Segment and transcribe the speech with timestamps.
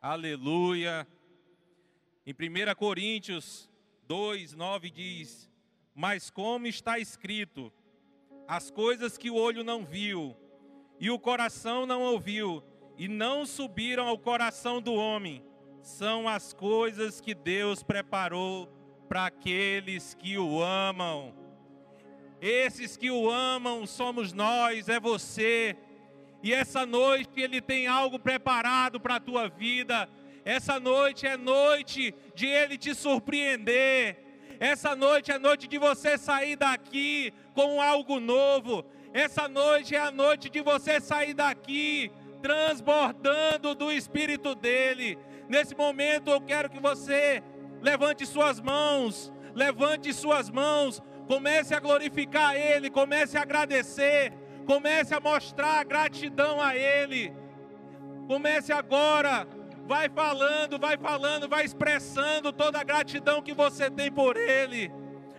[0.00, 1.06] Aleluia.
[2.24, 3.68] Em 1 Coríntios
[4.06, 5.50] 2, 9 diz:
[5.94, 7.72] Mas como está escrito,
[8.46, 10.36] as coisas que o olho não viu,
[11.00, 12.62] e o coração não ouviu,
[12.96, 15.44] e não subiram ao coração do homem,
[15.82, 18.68] são as coisas que Deus preparou
[19.08, 21.34] para aqueles que o amam.
[22.40, 25.76] Esses que o amam somos nós, é você.
[26.42, 30.08] E essa noite Ele tem algo preparado para a tua vida.
[30.44, 34.16] Essa noite é noite de Ele te surpreender.
[34.60, 38.84] Essa noite é noite de você sair daqui com algo novo.
[39.12, 42.10] Essa noite é a noite de você sair daqui
[42.40, 45.18] transbordando do Espírito dele.
[45.48, 47.42] Nesse momento eu quero que você
[47.80, 54.32] levante suas mãos, levante suas mãos, comece a glorificar Ele, comece a agradecer,
[54.68, 57.32] comece a mostrar gratidão a Ele.
[58.26, 59.48] Comece agora,
[59.86, 64.92] vai falando, vai falando, vai expressando toda a gratidão que você tem por Ele.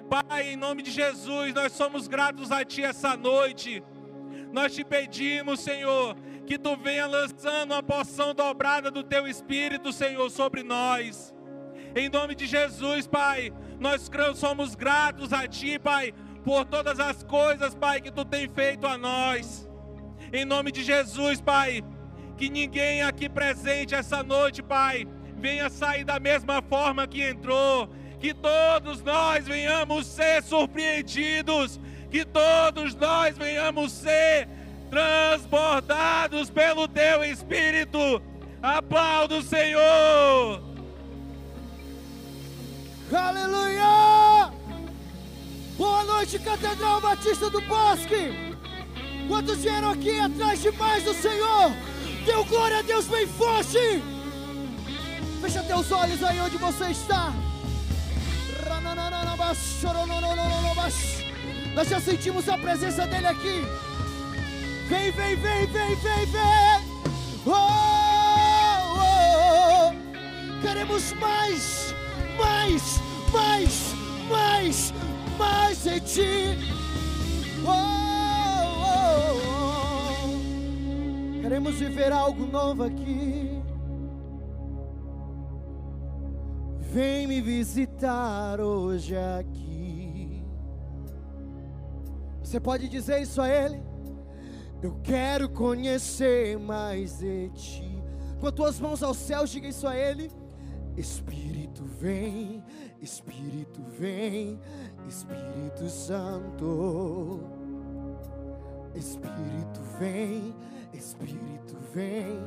[0.09, 3.83] Pai, em nome de Jesus, nós somos gratos a Ti essa noite.
[4.51, 6.15] Nós te pedimos, Senhor,
[6.47, 11.31] que Tu venha lançando uma porção dobrada do Teu Espírito, Senhor, sobre nós.
[11.95, 16.15] Em nome de Jesus, Pai, nós somos gratos a Ti, Pai,
[16.49, 19.69] por todas as coisas, Pai, que Tu tem feito a nós.
[20.33, 21.83] Em nome de Jesus, Pai,
[22.37, 27.87] que ninguém aqui presente essa noite, Pai, venha sair da mesma forma que entrou.
[28.19, 31.79] Que todos nós venhamos ser surpreendidos.
[32.09, 34.49] Que todos nós venhamos ser
[34.89, 38.19] transbordados pelo Teu Espírito.
[38.59, 40.63] Aplauda o Senhor.
[43.13, 44.58] Aleluia!
[45.79, 48.57] Boa noite, Catedral Batista do Bosque.
[49.29, 51.71] Quantos vieram aqui atrás de mais do Senhor?
[52.25, 54.03] Deu glória a Deus bem forte.
[55.39, 57.31] Fecha teus olhos aí onde você está.
[61.73, 63.63] Nós já sentimos a presença dele aqui.
[64.89, 66.83] Vem, vem, vem, vem, vem, vem.
[67.45, 67.51] Oh,
[68.97, 70.61] oh, oh.
[70.61, 71.95] Queremos mais,
[72.37, 72.99] mais,
[73.31, 73.93] mais,
[74.29, 74.93] mais,
[75.39, 76.57] mais em ti.
[77.65, 77.71] Oh,
[78.85, 79.37] oh,
[80.27, 81.41] oh.
[81.41, 83.49] Queremos viver algo novo aqui.
[86.91, 90.43] Vem me visitar hoje aqui.
[92.43, 93.81] Você pode dizer isso a Ele?
[94.81, 98.03] Eu quero conhecer mais de Ti.
[98.39, 100.31] Com as tuas mãos aos céus, diga isso a Ele.
[100.97, 102.63] Espírito vem,
[103.01, 104.59] Espírito vem,
[105.09, 107.39] Espírito Santo.
[108.93, 110.55] Espírito vem,
[110.93, 112.39] Espírito vem,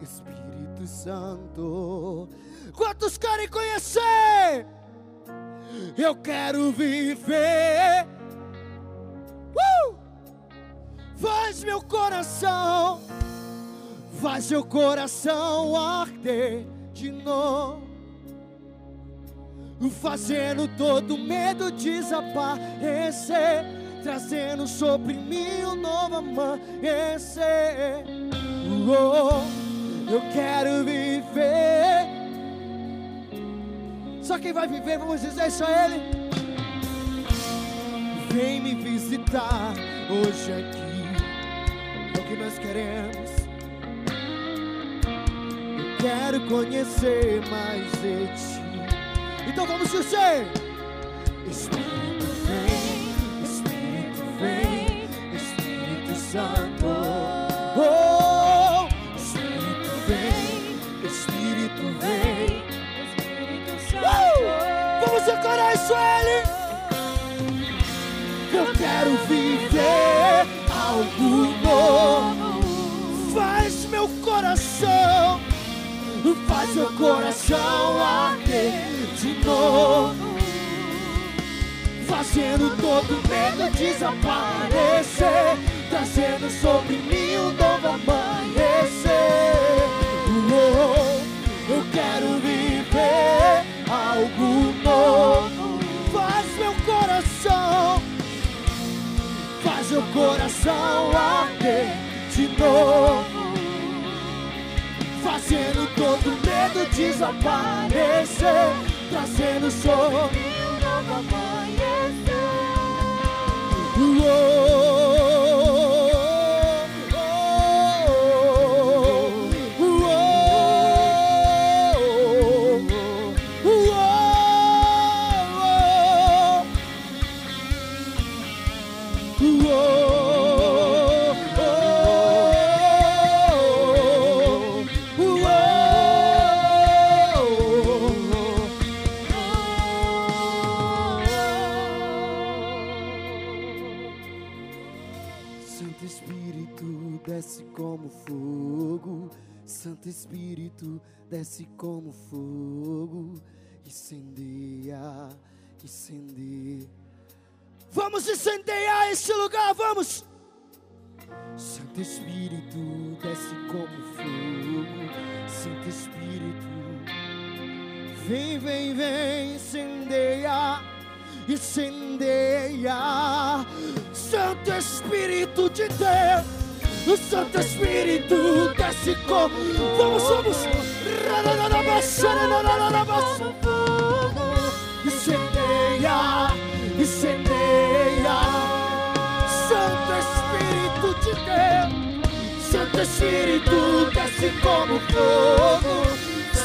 [0.00, 2.26] Espírito Santo.
[2.74, 4.66] Quantos querem conhecer?
[5.96, 8.06] Eu quero viver.
[9.54, 9.94] Uh!
[11.16, 13.02] Faz meu coração,
[14.22, 17.85] faz meu coração arder de novo.
[20.00, 23.64] Fazendo todo medo desaparecer,
[24.02, 28.04] trazendo sobre mim um novo amanhecer.
[28.88, 32.16] Oh, eu quero viver
[34.26, 36.02] só quem vai viver, vamos dizer a Ele.
[38.32, 39.72] Vem me visitar
[40.10, 40.80] hoje aqui.
[42.12, 43.30] É o que nós queremos.
[45.78, 48.65] Eu quero conhecer mais de ti.
[49.46, 50.46] Então vamos dizer:
[51.48, 53.14] Espírito vem,
[53.44, 56.86] Espírito vem, Espírito Santo.
[57.76, 62.64] Oh, Espírito vem, Espírito vem.
[63.94, 65.06] Uh!
[65.06, 66.38] Vamos decorar isso a Ele.
[68.52, 73.32] Eu quero viver algo novo.
[73.32, 75.40] Faz meu coração,
[76.48, 80.36] faz meu coração arder de novo.
[82.06, 85.56] Fazendo todo medo desaparecer,
[85.90, 89.12] trazendo sobre mim um novo amanhecer.
[90.52, 95.78] Oh, eu quero viver algo novo.
[96.12, 98.02] Faz meu coração,
[99.62, 101.92] faz meu coração arder
[102.34, 103.46] de novo.
[105.22, 108.72] Fazendo todo medo desaparecer,
[109.10, 112.34] trazendo sobre um novo amanhecer.
[113.98, 115.05] Oh,
[150.06, 153.42] Santo Espírito, desce como fogo,
[153.84, 155.00] incendeia,
[155.82, 156.88] incendeia.
[157.90, 160.24] Vamos incendiar este lugar, vamos!
[161.56, 164.84] Santo Espírito, desce como fogo,
[165.48, 166.68] Santo Espírito,
[168.28, 170.80] vem, vem, vem, incendeia,
[171.48, 172.94] incendeia,
[174.12, 176.65] Santo Espírito de Deus.
[177.08, 179.54] O Santo Espírito desce como
[179.96, 180.56] Vamos, vamos.
[185.04, 186.52] Incendeia,
[186.98, 188.38] incendeia.
[189.68, 192.70] Santo Espírito de Deus.
[192.72, 195.94] Santo Espírito desce como fogo.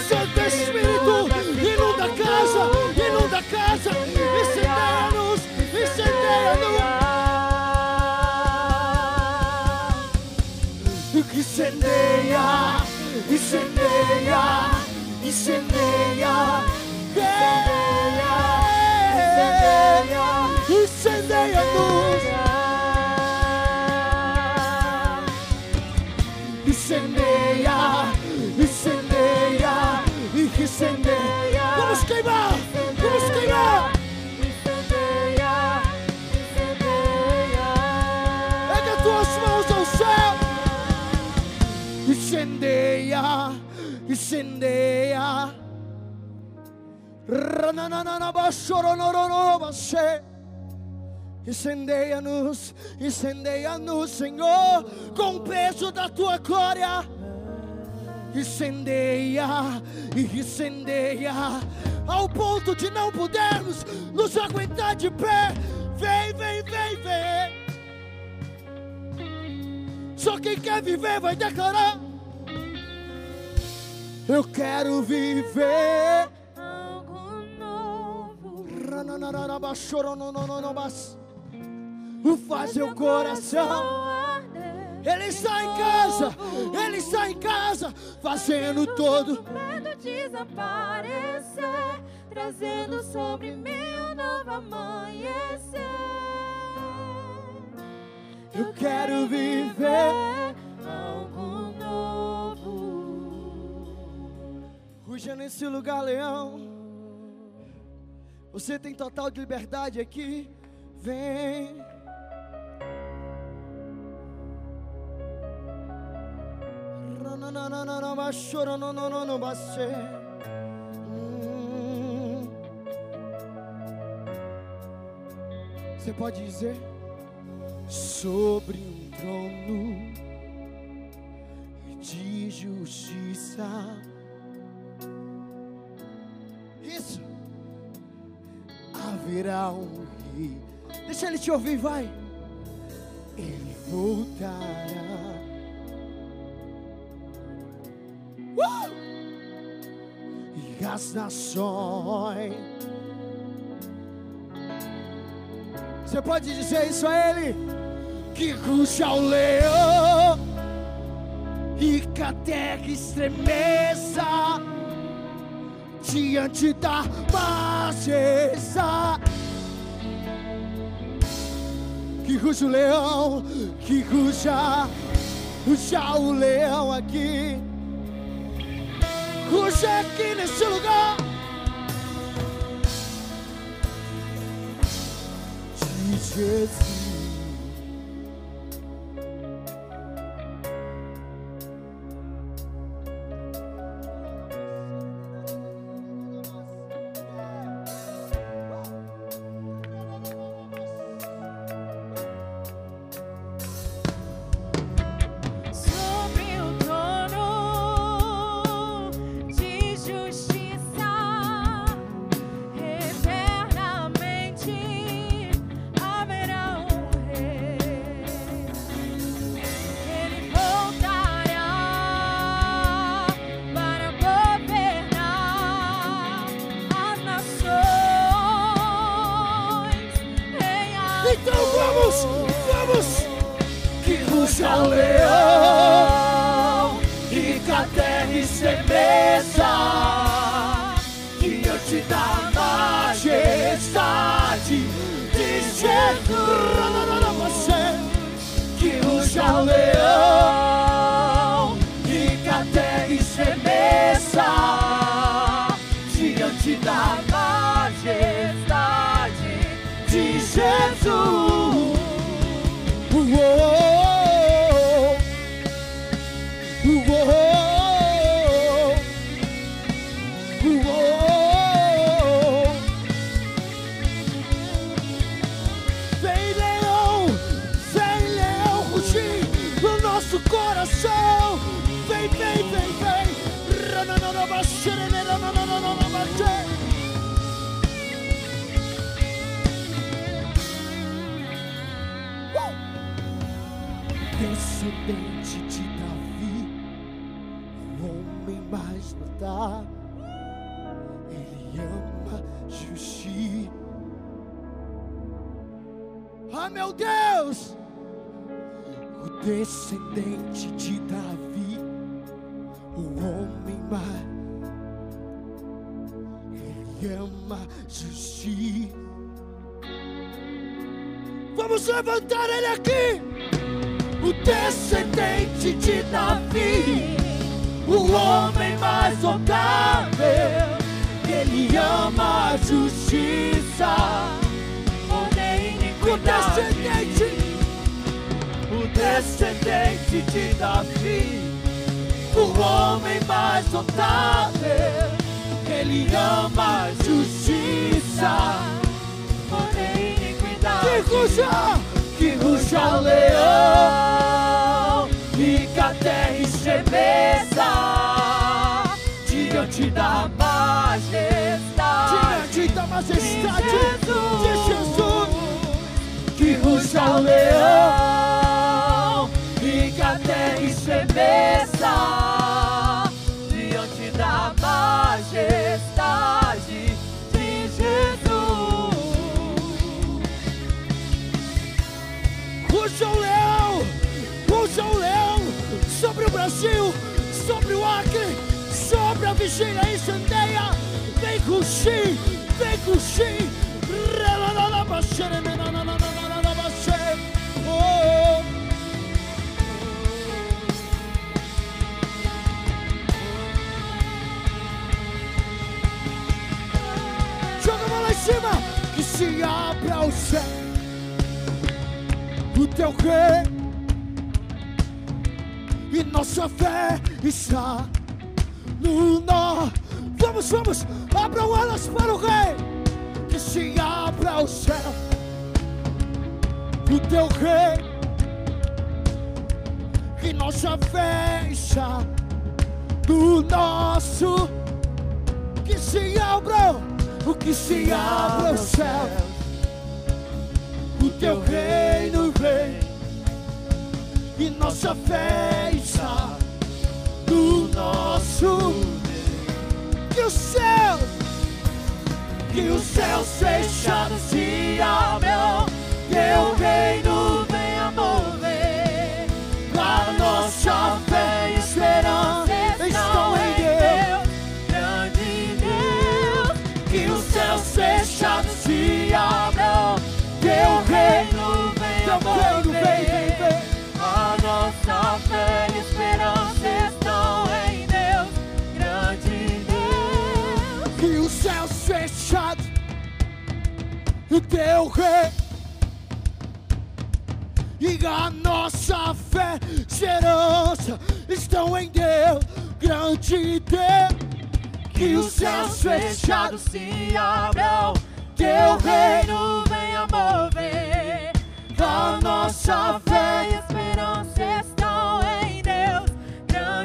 [0.09, 1.30] Santo Espírito
[11.51, 12.79] incendeia,
[13.29, 14.71] incendeia,
[15.21, 16.63] incendeia,
[17.11, 18.33] incendeia,
[19.19, 22.20] incendeia-nos, incendeia,
[44.31, 45.53] incendeia.
[51.45, 54.83] Incendeia-nos, incendeia-nos, Senhor,
[55.15, 57.03] com o peso da tua glória.
[58.33, 59.45] Incendeia,
[60.15, 61.33] incendeia,
[62.07, 65.51] ao ponto de não podermos nos aguentar de pé.
[65.97, 67.51] Vem, vem, vem, vem.
[70.15, 71.99] Só quem quer viver vai declarar:
[74.33, 76.29] Eu quero viver.
[76.55, 78.65] Algo novo.
[82.47, 84.09] Faz seu coração.
[85.03, 86.35] Ele está em casa,
[86.85, 89.43] ele está em casa, fazendo todo.
[89.51, 91.65] Medo desaparecer,
[92.29, 95.81] trazendo sobre mim um novo amanhecer.
[98.53, 100.55] Eu quero viver.
[100.85, 101.40] algo
[105.11, 106.71] Ruja nesse lugar, leão.
[108.53, 110.49] Você tem total de liberdade aqui.
[111.01, 111.83] Vem.
[125.97, 126.77] Você pode dizer
[127.89, 130.13] sobre um trono
[131.99, 133.67] de justiça.
[136.83, 137.21] Isso.
[138.93, 140.57] Haverá um rei.
[141.05, 142.09] Deixa ele te ouvir, vai.
[143.37, 144.61] Ele voltará.
[148.57, 148.91] Uh!
[150.55, 152.53] E as nações.
[156.05, 157.55] Você pode dizer isso a ele?
[158.35, 160.51] Que ruja o leão
[161.79, 164.21] e que a terra estremeça
[166.03, 169.31] diante da majestade.
[172.25, 173.45] Que ruja o leão,
[173.81, 174.87] que ruja,
[175.65, 177.57] ruja o leão aqui.
[179.51, 181.17] Ruja aqui nesse lugar.
[186.35, 187.00] Jesus.
[412.81, 413.43] Teu rei
[415.93, 417.85] e nossa fé está
[418.79, 419.69] no nó.
[420.17, 422.55] Vamos, vamos, abram elas para o rei,
[423.29, 424.93] que se abra o céu.
[426.91, 427.77] O teu rei
[430.23, 431.99] e nossa fé está
[433.07, 434.49] no nosso.
[435.65, 436.75] Que se abra,
[437.27, 439.30] o que se abra o céu.
[441.21, 442.79] O teu reino vem
[444.39, 446.35] e nossa fé está
[447.29, 448.73] no nosso.
[450.15, 450.99] Que os céus,
[452.51, 455.67] que os céus fechados se abram,
[456.09, 459.27] teu reino venha mover.
[459.77, 461.10] a nossa fé
[484.31, 485.31] o teu rei
[487.79, 492.45] e a nossa fé, esperança estão em Deus,
[492.79, 494.91] grande Deus.
[494.93, 497.93] Que os céus fechados, se abram.
[498.35, 501.31] teu reino, venha mover.
[501.79, 504.80] a nossa fé, e esperança estão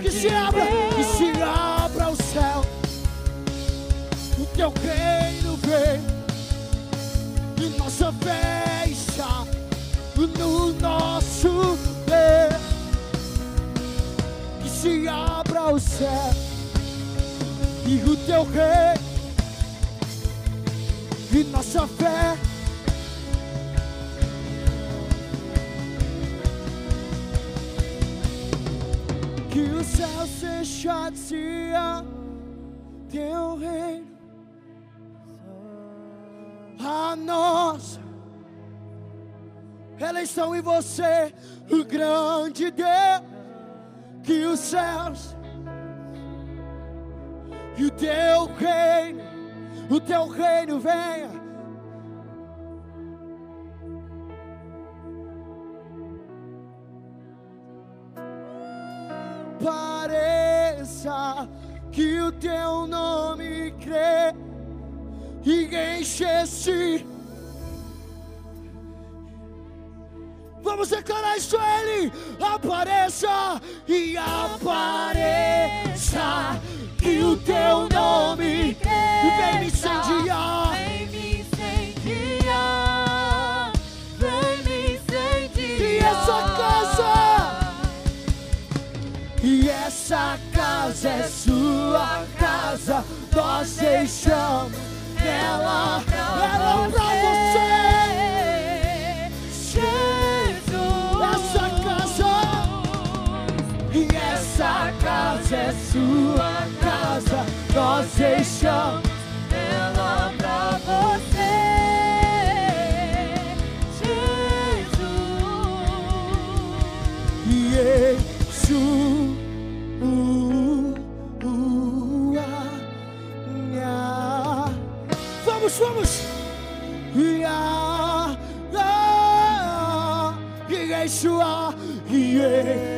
[0.06, 2.64] que se abra, que se abra o céu,
[4.38, 6.00] o teu reino vem,
[7.60, 9.44] e nossa fé está
[10.38, 12.62] no nosso Deus,
[14.62, 16.32] que se abra o céu,
[17.84, 19.06] e o teu reino,
[21.32, 22.55] e nossa fé.
[29.56, 32.12] Que céus fechados se abram,
[33.08, 34.06] teu reino
[36.78, 37.98] a nós.
[39.98, 41.32] Eleição em você,
[41.70, 43.22] o grande Deus,
[44.22, 45.34] que os céus
[47.78, 49.22] e o teu reino,
[49.88, 51.45] o teu reino venha.
[59.62, 61.48] Pareça
[61.90, 64.34] que o teu nome crê
[65.44, 67.06] e enche-se.
[70.62, 72.12] Vamos declarar isso a Ele.
[72.40, 75.40] Apareça e apareça
[76.98, 80.72] que o teu nome vem me incendiar.
[80.72, 80.95] Vem me incendiar.
[89.42, 93.04] E essa casa é sua casa.
[93.34, 94.72] Nós deixamos
[95.24, 97.75] ela, ela pra você.
[132.48, 132.95] day.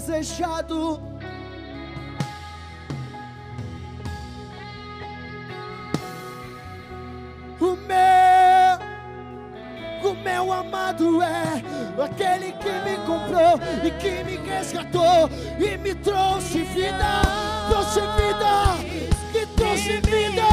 [0.00, 1.00] Desejado.
[7.60, 8.78] O meu,
[10.10, 11.62] o meu amado é
[12.02, 17.22] aquele que me comprou e que me resgatou e me trouxe vida,
[17.68, 18.78] trouxe vida,
[19.34, 20.49] e trouxe vida.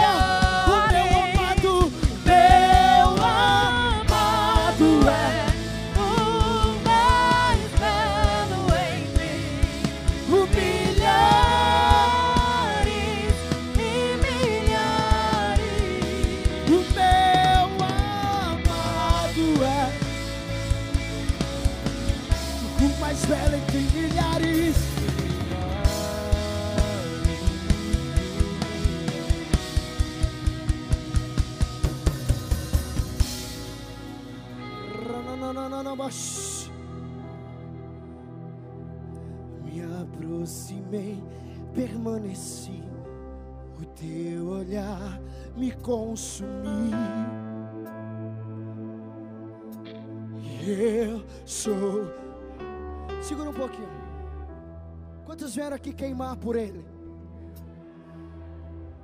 [44.00, 45.20] Teu olhar
[45.56, 46.52] me consumiu.
[50.64, 52.06] E eu sou.
[53.22, 53.90] Segura um pouquinho.
[55.26, 56.86] Quantos vieram aqui queimar por Ele?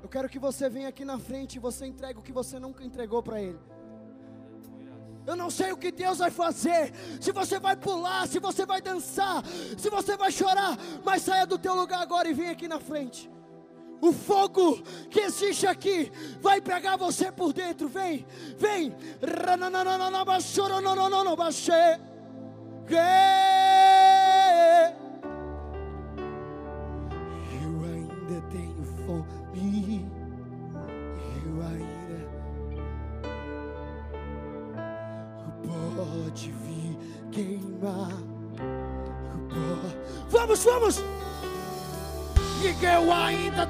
[0.02, 2.84] Eu quero que você venha aqui na frente e você entregue o que você nunca
[2.84, 3.60] entregou para Ele.
[5.26, 6.94] Eu não sei o que Deus vai fazer.
[7.20, 9.44] Se você vai pular, se você vai dançar,
[9.78, 13.32] se você vai chorar, mas saia do teu lugar agora e vem aqui na frente.
[14.04, 16.12] O fogo que existe aqui
[16.42, 17.88] vai pegar você por dentro.
[17.88, 18.26] Vem,
[18.58, 18.94] vem.
[19.22, 19.58] Eu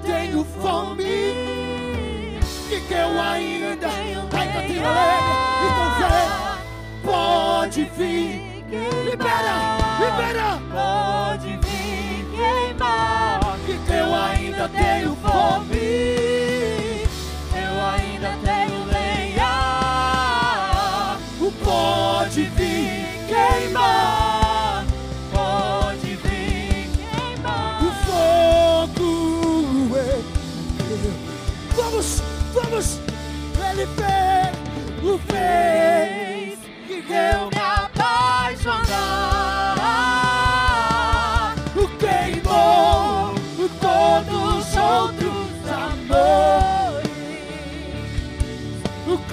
[0.04, 1.04] tenho fome.
[1.04, 5.34] E que eu ainda, ainda tenho alegre.
[5.66, 8.54] Então vem, pode vir.
[9.06, 10.50] Libera, libera!
[10.72, 13.60] Pode vir queimar.
[13.68, 15.83] E que eu ainda tenho fome.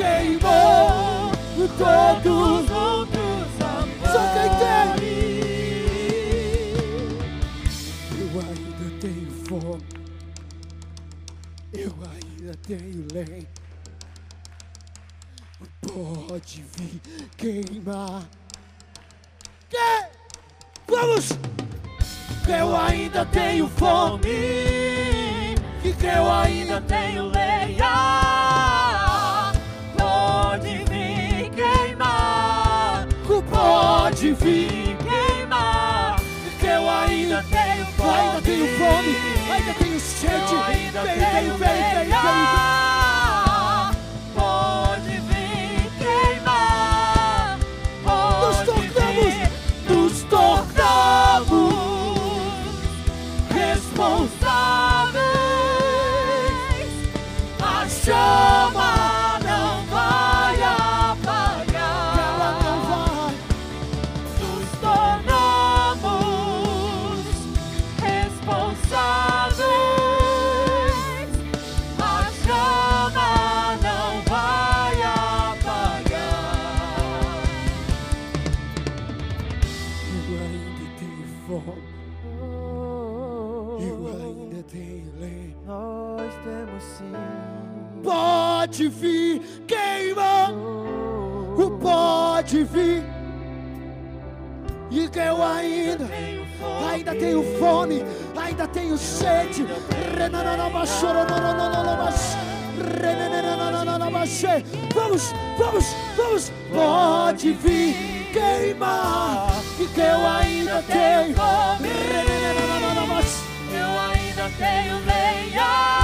[0.01, 1.33] Queimou
[1.77, 4.12] todos os outros amores.
[4.12, 4.51] Só quem
[8.18, 9.88] Eu ainda tenho fome.
[11.73, 13.50] Eu ainda tenho lenha.
[16.31, 17.01] Pode vir
[17.37, 18.23] queimar.
[19.69, 20.07] Que?
[20.87, 21.31] Vamos!
[22.45, 27.93] que eu ainda tenho fome, e que eu ainda tenho lenha.
[29.99, 33.09] Pode vir queimar,
[33.51, 36.21] pode vir, queimar.
[36.61, 39.16] que eu ainda tenho fome, ainda tenho fome,
[39.51, 40.55] ainda tenho sede.
[40.55, 42.89] ainda Vem, tenho lenha.
[95.57, 96.09] Ainda,
[96.91, 98.05] ainda tenho fome,
[98.37, 99.67] ainda tenho sede.
[104.95, 105.85] Vamos, vamos,
[106.17, 106.53] vamos.
[106.73, 107.95] Pode vir,
[108.33, 109.49] queima.
[109.79, 111.37] E que eu ainda tenho.
[113.73, 116.00] Eu ainda tenho lenha.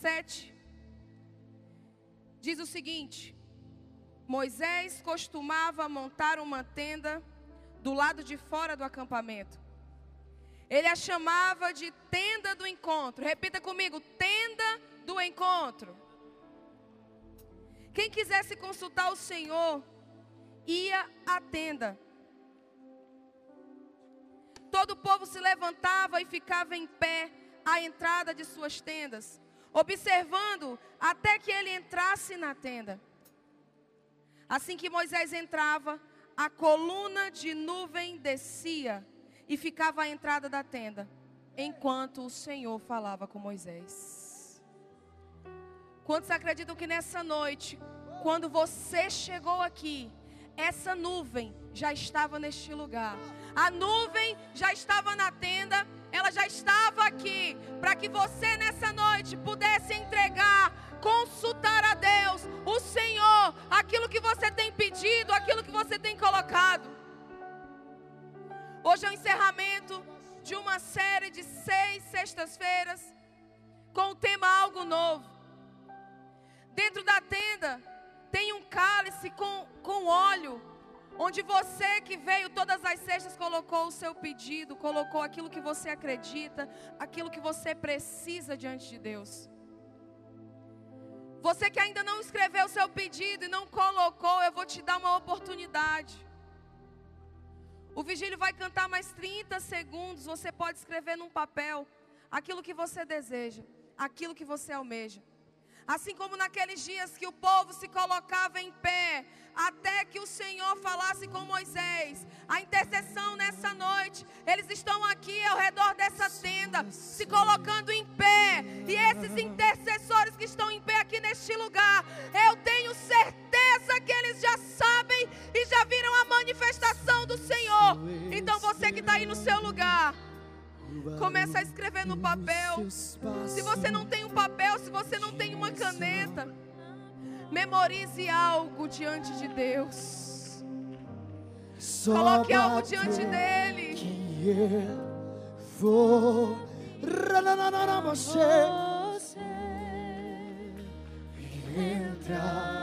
[0.00, 0.54] 17,
[2.40, 3.36] diz o seguinte:
[4.26, 7.22] Moisés costumava montar uma tenda
[7.82, 9.60] do lado de fora do acampamento.
[10.70, 13.24] Ele a chamava de tenda do encontro.
[13.24, 15.94] Repita comigo: tenda do encontro.
[17.92, 19.84] Quem quisesse consultar o Senhor,
[20.66, 21.98] ia à tenda.
[24.70, 27.30] Todo o povo se levantava e ficava em pé
[27.64, 29.39] à entrada de suas tendas
[29.72, 33.00] observando até que ele entrasse na tenda.
[34.48, 36.00] Assim que Moisés entrava,
[36.36, 39.06] a coluna de nuvem descia
[39.48, 41.08] e ficava à entrada da tenda,
[41.56, 44.62] enquanto o Senhor falava com Moisés.
[46.04, 47.78] Quantos acreditam que nessa noite,
[48.22, 50.10] quando você chegou aqui,
[50.56, 53.16] essa nuvem já estava neste lugar?
[53.54, 59.36] A nuvem já estava na tenda, ela já estava aqui, para que você nessa noite
[59.36, 65.98] pudesse entregar, consultar a Deus, o Senhor, aquilo que você tem pedido, aquilo que você
[65.98, 66.88] tem colocado.
[68.82, 70.02] Hoje é o encerramento
[70.42, 73.14] de uma série de seis sextas-feiras
[73.92, 75.28] com o tema Algo Novo.
[76.72, 77.80] Dentro da tenda
[78.30, 80.62] tem um cálice com, com óleo,
[81.24, 85.88] onde você que veio todas as sextas colocou o seu pedido, colocou aquilo que você
[85.90, 86.62] acredita,
[87.04, 89.32] aquilo que você precisa diante de Deus.
[91.46, 94.96] Você que ainda não escreveu o seu pedido e não colocou, eu vou te dar
[95.02, 96.14] uma oportunidade.
[97.94, 100.24] O vigílio vai cantar mais 30 segundos.
[100.24, 101.86] Você pode escrever num papel
[102.30, 103.62] aquilo que você deseja,
[104.06, 105.22] aquilo que você almeja.
[105.90, 109.24] Assim como naqueles dias que o povo se colocava em pé,
[109.56, 112.24] até que o Senhor falasse com Moisés.
[112.48, 118.64] A intercessão nessa noite, eles estão aqui ao redor dessa tenda, se colocando em pé.
[118.86, 122.04] E esses intercessores que estão em pé aqui neste lugar,
[122.46, 127.98] eu tenho certeza que eles já sabem e já viram a manifestação do Senhor.
[128.30, 130.14] Então você que está aí no seu lugar,
[131.18, 132.90] Começa a escrever no papel.
[132.90, 136.48] Se você não tem um papel, se você não tem uma caneta,
[137.50, 140.64] memorize algo diante de Deus.
[142.04, 143.96] Coloque algo diante dele.
[145.78, 146.70] Vou.
[148.14, 148.38] Você
[151.76, 152.80] entrar.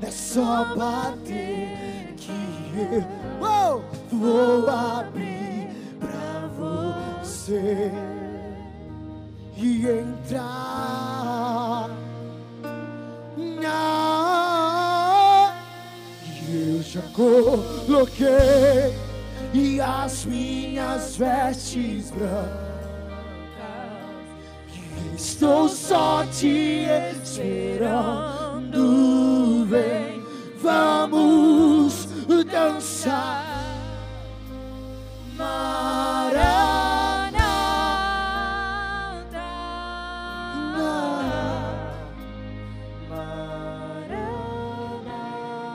[0.00, 3.04] É só bater que eu
[3.40, 7.90] oh, vou abrir pra você.
[9.60, 11.90] e entrar.
[13.70, 15.52] Ah,
[16.48, 18.96] eu já coloquei
[19.52, 22.68] e as minhas vestes brancas.
[25.16, 28.76] Estou só te esperando,
[29.66, 30.22] vem,
[30.62, 31.67] vamos
[32.44, 33.46] dançar.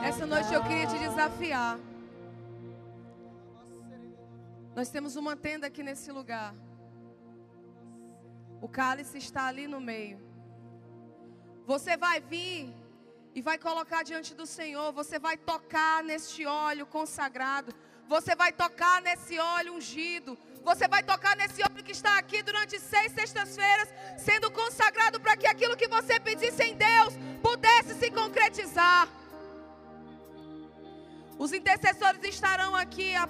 [0.04, 1.78] Essa noite eu queria te desafiar.
[4.76, 6.54] Nós temos uma tenda aqui nesse lugar.
[8.60, 10.18] O cálice está ali no meio.
[11.66, 12.74] Você vai vir
[13.34, 14.92] e vai colocar diante do Senhor.
[14.92, 17.74] Você vai tocar neste óleo consagrado.
[18.08, 20.38] Você vai tocar nesse óleo ungido.
[20.62, 25.46] Você vai tocar nesse óleo que está aqui durante seis sextas-feiras, sendo consagrado para que
[25.46, 29.08] aquilo que você pedisse em Deus pudesse se concretizar.
[31.36, 33.28] Os intercessores estarão aqui à,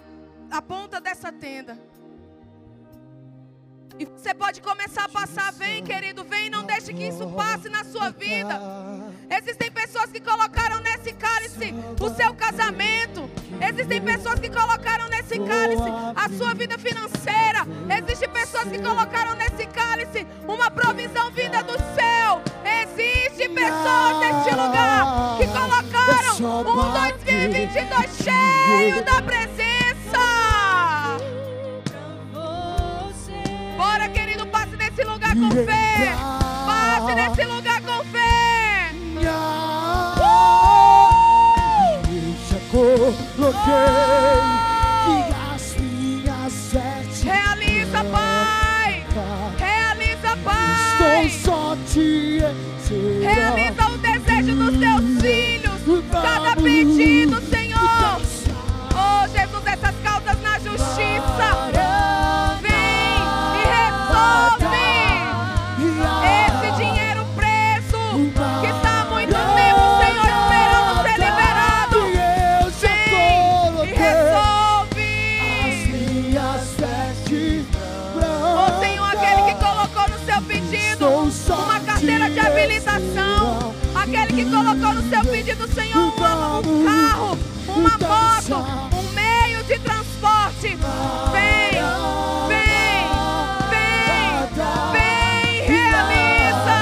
[0.50, 1.78] à ponta dessa tenda.
[3.98, 5.52] E você pode começar a passar.
[5.52, 8.60] Vem, querido, vem, não deixe que isso passe na sua vida.
[9.30, 13.28] Existem pessoas que colocaram nesse cálice o seu casamento.
[13.60, 17.66] Existem pessoas que colocaram nesse cálice a sua vida financeira.
[17.98, 22.42] Existem pessoas que colocaram nesse cálice uma provisão vinda do céu.
[22.64, 29.64] Existem pessoas neste lugar que colocaram um 2022 cheio da presença.
[33.76, 36.14] Bora, querido, passe nesse lugar com fé.
[36.66, 38.43] Passe nesse lugar com fé.
[47.22, 49.04] Realiza, Pai.
[49.58, 51.30] Realiza, Estou Pai.
[51.30, 52.40] só te.
[53.22, 56.04] Realiza o desejo dos teus filhos.
[56.10, 58.20] Cada pedido, Senhor.
[58.94, 61.83] Oh, Jesus, essas causas na justiça.
[86.84, 88.56] Um, carro, uma moto,
[88.96, 90.76] um meio de transporte.
[91.32, 91.72] Vem,
[92.48, 93.08] vem,
[93.70, 94.48] vem,
[94.92, 96.80] vem, realiza.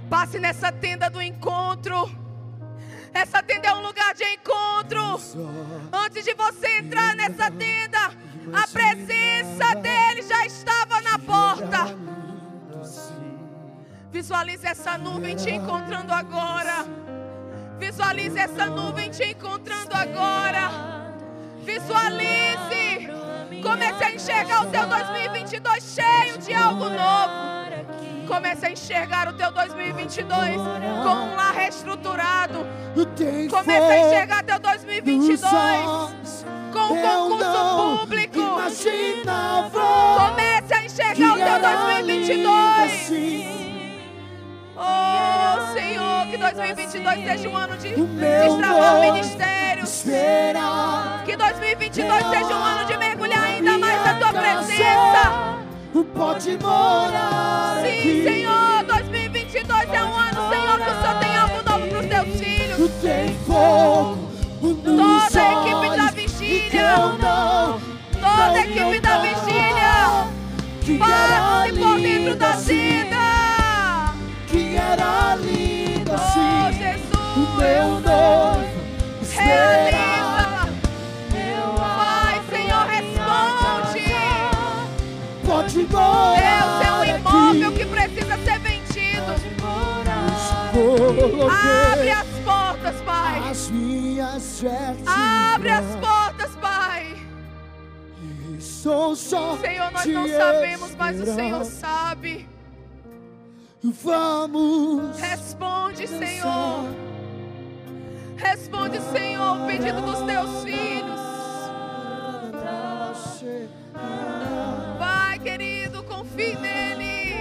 [0.00, 0.08] Oh!
[0.08, 2.10] Passe nessa tenda do encontro.
[3.12, 5.20] Essa tenda é um lugar de encontro.
[5.92, 8.10] Antes de você entrar nessa tenda,
[8.52, 11.96] a presença dele já estava na porta.
[14.16, 16.86] Visualize essa nuvem te encontrando agora.
[17.78, 20.70] Visualize essa nuvem te encontrando agora.
[21.62, 23.10] Visualize.
[23.62, 28.26] Comece a enxergar o teu 2022 cheio de algo novo.
[28.26, 32.66] Comece a enxergar o teu 2022 com um lar reestruturado.
[33.50, 36.46] Comece a enxergar teu 2022 nos olhos.
[36.72, 38.40] com um concurso público.
[40.16, 43.55] Comece a enxergar o teu era lindo 2022.
[44.78, 49.88] Oh, Senhor, que 2022 seja um ano de O destravar ministérios.
[49.88, 55.56] Esperar Que 2022 seja um ano de mergulhar ainda mais na tua presença.
[56.14, 58.22] Pode morar Sim.
[58.24, 62.40] Senhor, 2022 é um ano, Senhor, que o Senhor tem algo novo para os teus
[62.40, 62.90] filhos.
[63.00, 64.26] Tem fogo
[64.60, 66.94] Toda a equipe da vigília.
[68.12, 70.36] Toda a equipe da vigília.
[70.88, 72.85] Era por dentro da tenda.
[74.96, 76.68] Era lindo Oh, assim.
[76.68, 77.58] O Jesus.
[77.58, 78.76] meu noivo.
[79.34, 80.68] Realiza.
[81.76, 84.04] Pai, Senhor, responde.
[85.44, 87.78] Pode morar Deus é um imóvel aqui.
[87.78, 89.34] que precisa ser vendido.
[91.92, 93.50] Abre as portas, Pai.
[93.50, 94.62] as minhas
[95.06, 97.16] Abre as portas, Pai.
[98.60, 102.48] Sou só Senhor, nós não sabemos, mas o Senhor sabe.
[103.92, 106.84] Vamos Responde, Senhor.
[108.36, 111.20] Responde, Senhor, o pedido dos teus filhos.
[114.98, 117.34] Vai, querido, confie nele.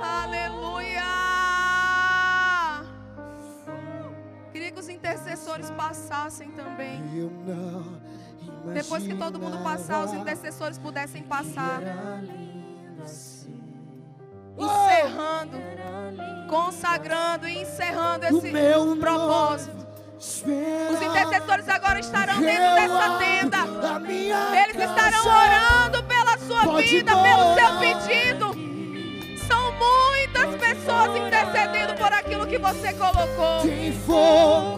[0.00, 1.02] Aleluia.
[4.52, 7.02] Queria que os intercessores passassem também.
[8.72, 11.80] Depois que todo mundo passar, os intercessores pudessem passar.
[14.58, 15.58] Encerrando,
[16.48, 19.86] consagrando e encerrando esse meu propósito.
[20.18, 20.42] Os
[21.00, 23.58] intercessores agora estarão dentro dessa tenda.
[24.64, 28.50] Eles estarão orando pela sua vida, pelo seu pedido.
[29.46, 33.62] São muitas pessoas intercedendo por aquilo que você colocou.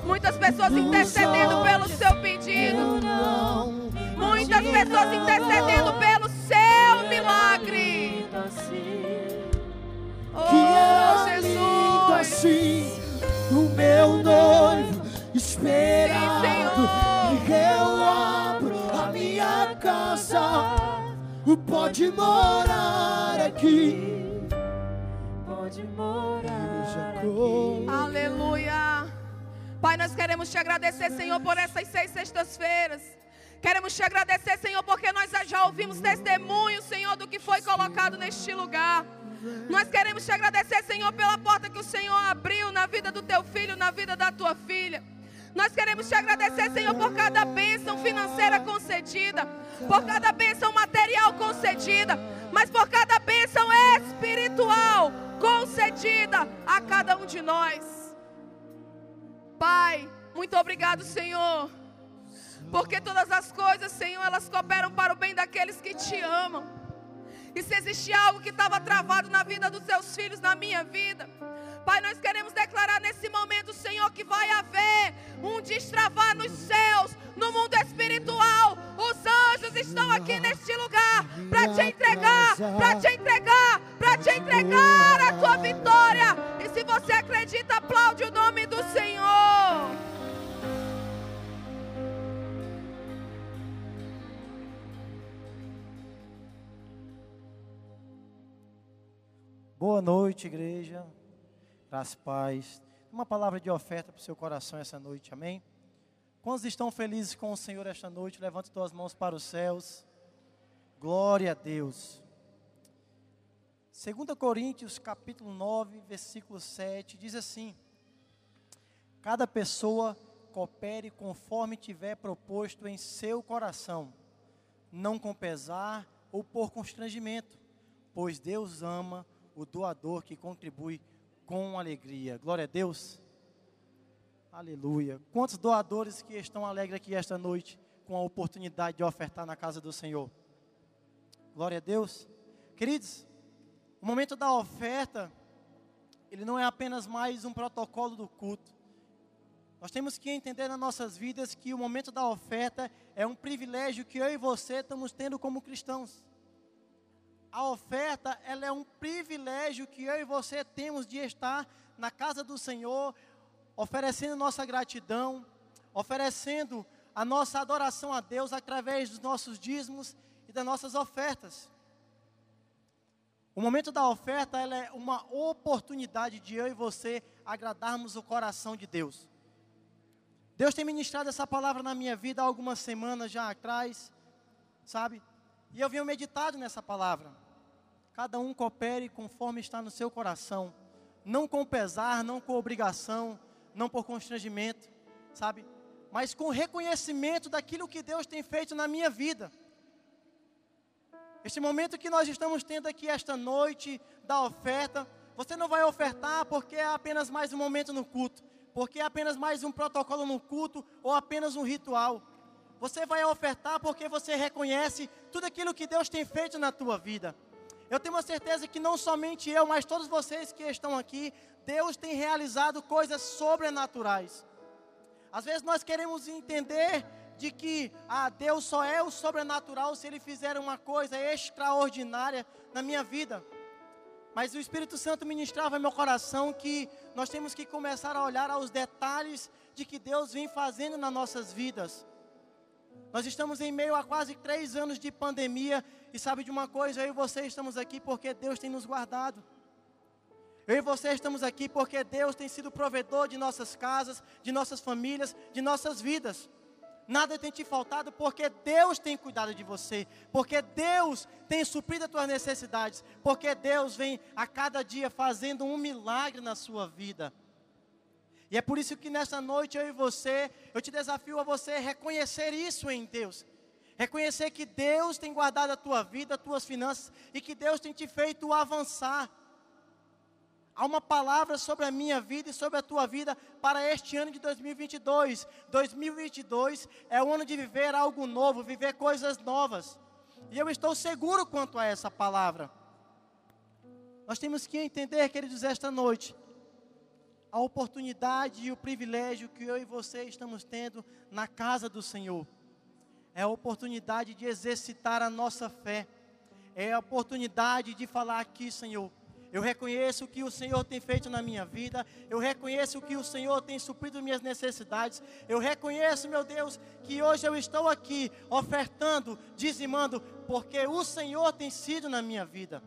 [0.05, 3.01] Muitas pessoas intercedendo pelo seu pedido.
[4.17, 8.29] Muitas pessoas intercedendo pelo seu milagre.
[10.49, 12.93] Que era Oh, lindo assim.
[13.51, 15.03] O meu noivo
[15.35, 16.83] esperado.
[16.83, 20.41] Sim, e eu abro a minha casa.
[21.67, 24.19] Pode morar aqui.
[25.47, 27.21] Pode morar.
[27.21, 29.07] Como Aleluia.
[29.81, 33.01] Pai, nós queremos te agradecer, Senhor, por essas seis sextas-feiras.
[33.61, 38.53] Queremos te agradecer, Senhor, porque nós já ouvimos testemunho, Senhor, do que foi colocado neste
[38.55, 39.05] lugar.
[39.69, 43.43] Nós queremos te agradecer, Senhor, pela porta que o Senhor abriu na vida do teu
[43.43, 45.03] filho, na vida da tua filha.
[45.55, 49.47] Nós queremos te agradecer, Senhor, por cada bênção financeira concedida,
[49.89, 52.19] por cada bênção material concedida,
[52.53, 58.15] mas por cada bênção espiritual concedida a cada um de nós.
[59.59, 61.71] Pai, muito obrigado, Senhor,
[62.71, 66.80] porque todas as coisas, Senhor, elas cooperam para o bem daqueles que te amam.
[67.55, 71.29] E se existe algo que estava travado na vida dos seus filhos, na minha vida,
[71.85, 77.51] Pai, nós queremos declarar nesse momento, Senhor, que vai haver um destravar nos céus, no
[77.53, 78.77] mundo espiritual.
[78.99, 85.21] Os anjos estão aqui neste lugar para te entregar, para te entregar, para te entregar
[85.21, 86.37] a tua vitória.
[86.65, 89.50] E se você acredita, aplaude o nome do Senhor.
[99.81, 101.07] Boa noite, igreja.
[101.89, 102.83] Graças paz.
[103.11, 105.63] Uma palavra de oferta para o seu coração essa noite, amém?
[106.43, 108.43] Quantos estão felizes com o Senhor esta noite?
[108.43, 110.07] Levante suas mãos para os céus.
[111.01, 112.23] Glória a Deus.
[114.05, 117.75] 2 Coríntios, capítulo 9, versículo 7, diz assim:
[119.23, 120.15] Cada pessoa
[120.53, 124.13] coopere conforme tiver proposto em seu coração,
[124.93, 127.59] não com pesar ou por constrangimento,
[128.13, 129.25] pois Deus ama
[129.61, 131.01] o doador que contribui
[131.45, 132.39] com alegria.
[132.39, 133.21] Glória a Deus.
[134.51, 135.21] Aleluia.
[135.33, 139.79] Quantos doadores que estão alegres aqui esta noite com a oportunidade de ofertar na casa
[139.79, 140.31] do Senhor?
[141.55, 142.27] Glória a Deus.
[142.75, 143.27] Queridos,
[144.01, 145.31] o momento da oferta,
[146.31, 148.75] ele não é apenas mais um protocolo do culto.
[149.79, 154.07] Nós temos que entender nas nossas vidas que o momento da oferta é um privilégio
[154.07, 156.23] que eu e você estamos tendo como cristãos.
[157.53, 161.67] A oferta, ela é um privilégio que eu e você temos de estar
[161.99, 163.15] na casa do Senhor,
[163.77, 165.45] oferecendo nossa gratidão,
[165.93, 170.17] oferecendo a nossa adoração a Deus através dos nossos dízimos
[170.49, 171.69] e das nossas ofertas.
[173.55, 178.77] O momento da oferta, ela é uma oportunidade de eu e você agradarmos o coração
[178.77, 179.29] de Deus.
[180.57, 184.13] Deus tem ministrado essa palavra na minha vida há algumas semanas já atrás,
[184.85, 185.21] sabe?
[185.73, 187.31] E eu venho meditado nessa palavra.
[188.13, 190.75] Cada um coopere conforme está no seu coração,
[191.25, 193.39] não com pesar, não com obrigação,
[193.75, 194.89] não por constrangimento,
[195.33, 195.65] sabe?
[196.11, 199.51] Mas com reconhecimento daquilo que Deus tem feito na minha vida.
[201.45, 206.45] Este momento que nós estamos tendo aqui esta noite da oferta, você não vai ofertar
[206.47, 208.43] porque é apenas mais um momento no culto,
[208.75, 212.23] porque é apenas mais um protocolo no culto ou apenas um ritual.
[212.81, 217.37] Você vai ofertar porque você reconhece tudo aquilo que Deus tem feito na tua vida.
[217.91, 221.33] Eu tenho uma certeza que não somente eu, mas todos vocês que estão aqui,
[221.67, 224.47] Deus tem realizado coisas sobrenaturais.
[225.31, 227.05] Às vezes nós queremos entender
[227.37, 232.83] de que ah, Deus só é o sobrenatural se Ele fizer uma coisa extraordinária na
[232.83, 233.45] minha vida.
[234.35, 238.51] Mas o Espírito Santo ministrava em meu coração que nós temos que começar a olhar
[238.51, 242.07] aos detalhes de que Deus vem fazendo nas nossas vidas.
[243.13, 247.03] Nós estamos em meio a quase três anos de pandemia e sabe de uma coisa,
[247.03, 249.43] eu e você estamos aqui porque Deus tem nos guardado.
[250.67, 254.81] Eu e você estamos aqui porque Deus tem sido provedor de nossas casas, de nossas
[254.81, 256.49] famílias, de nossas vidas.
[257.09, 262.11] Nada tem te faltado porque Deus tem cuidado de você, porque Deus tem suprido as
[262.11, 267.33] tuas necessidades, porque Deus vem a cada dia fazendo um milagre na sua vida.
[268.51, 271.79] E é por isso que nessa noite eu e você, eu te desafio a você
[271.79, 273.47] reconhecer isso em Deus.
[273.97, 277.93] Reconhecer que Deus tem guardado a tua vida, as tuas finanças e que Deus tem
[277.93, 279.31] te feito avançar.
[280.75, 284.31] Há uma palavra sobre a minha vida e sobre a tua vida para este ano
[284.31, 285.47] de 2022.
[285.69, 289.99] 2022 é o ano de viver algo novo, viver coisas novas.
[290.51, 292.71] E eu estou seguro quanto a essa palavra.
[294.27, 296.35] Nós temos que entender, queridos, esta noite,
[297.53, 302.47] a oportunidade e o privilégio que eu e você estamos tendo na casa do Senhor.
[303.35, 306.07] É a oportunidade de exercitar a nossa fé.
[306.75, 309.11] É a oportunidade de falar aqui, Senhor.
[309.53, 312.07] Eu reconheço o que o Senhor tem feito na minha vida.
[312.29, 315.21] Eu reconheço o que o Senhor tem suprido minhas necessidades.
[315.49, 321.69] Eu reconheço, meu Deus, que hoje eu estou aqui ofertando, dizimando, porque o Senhor tem
[321.69, 322.81] sido na minha vida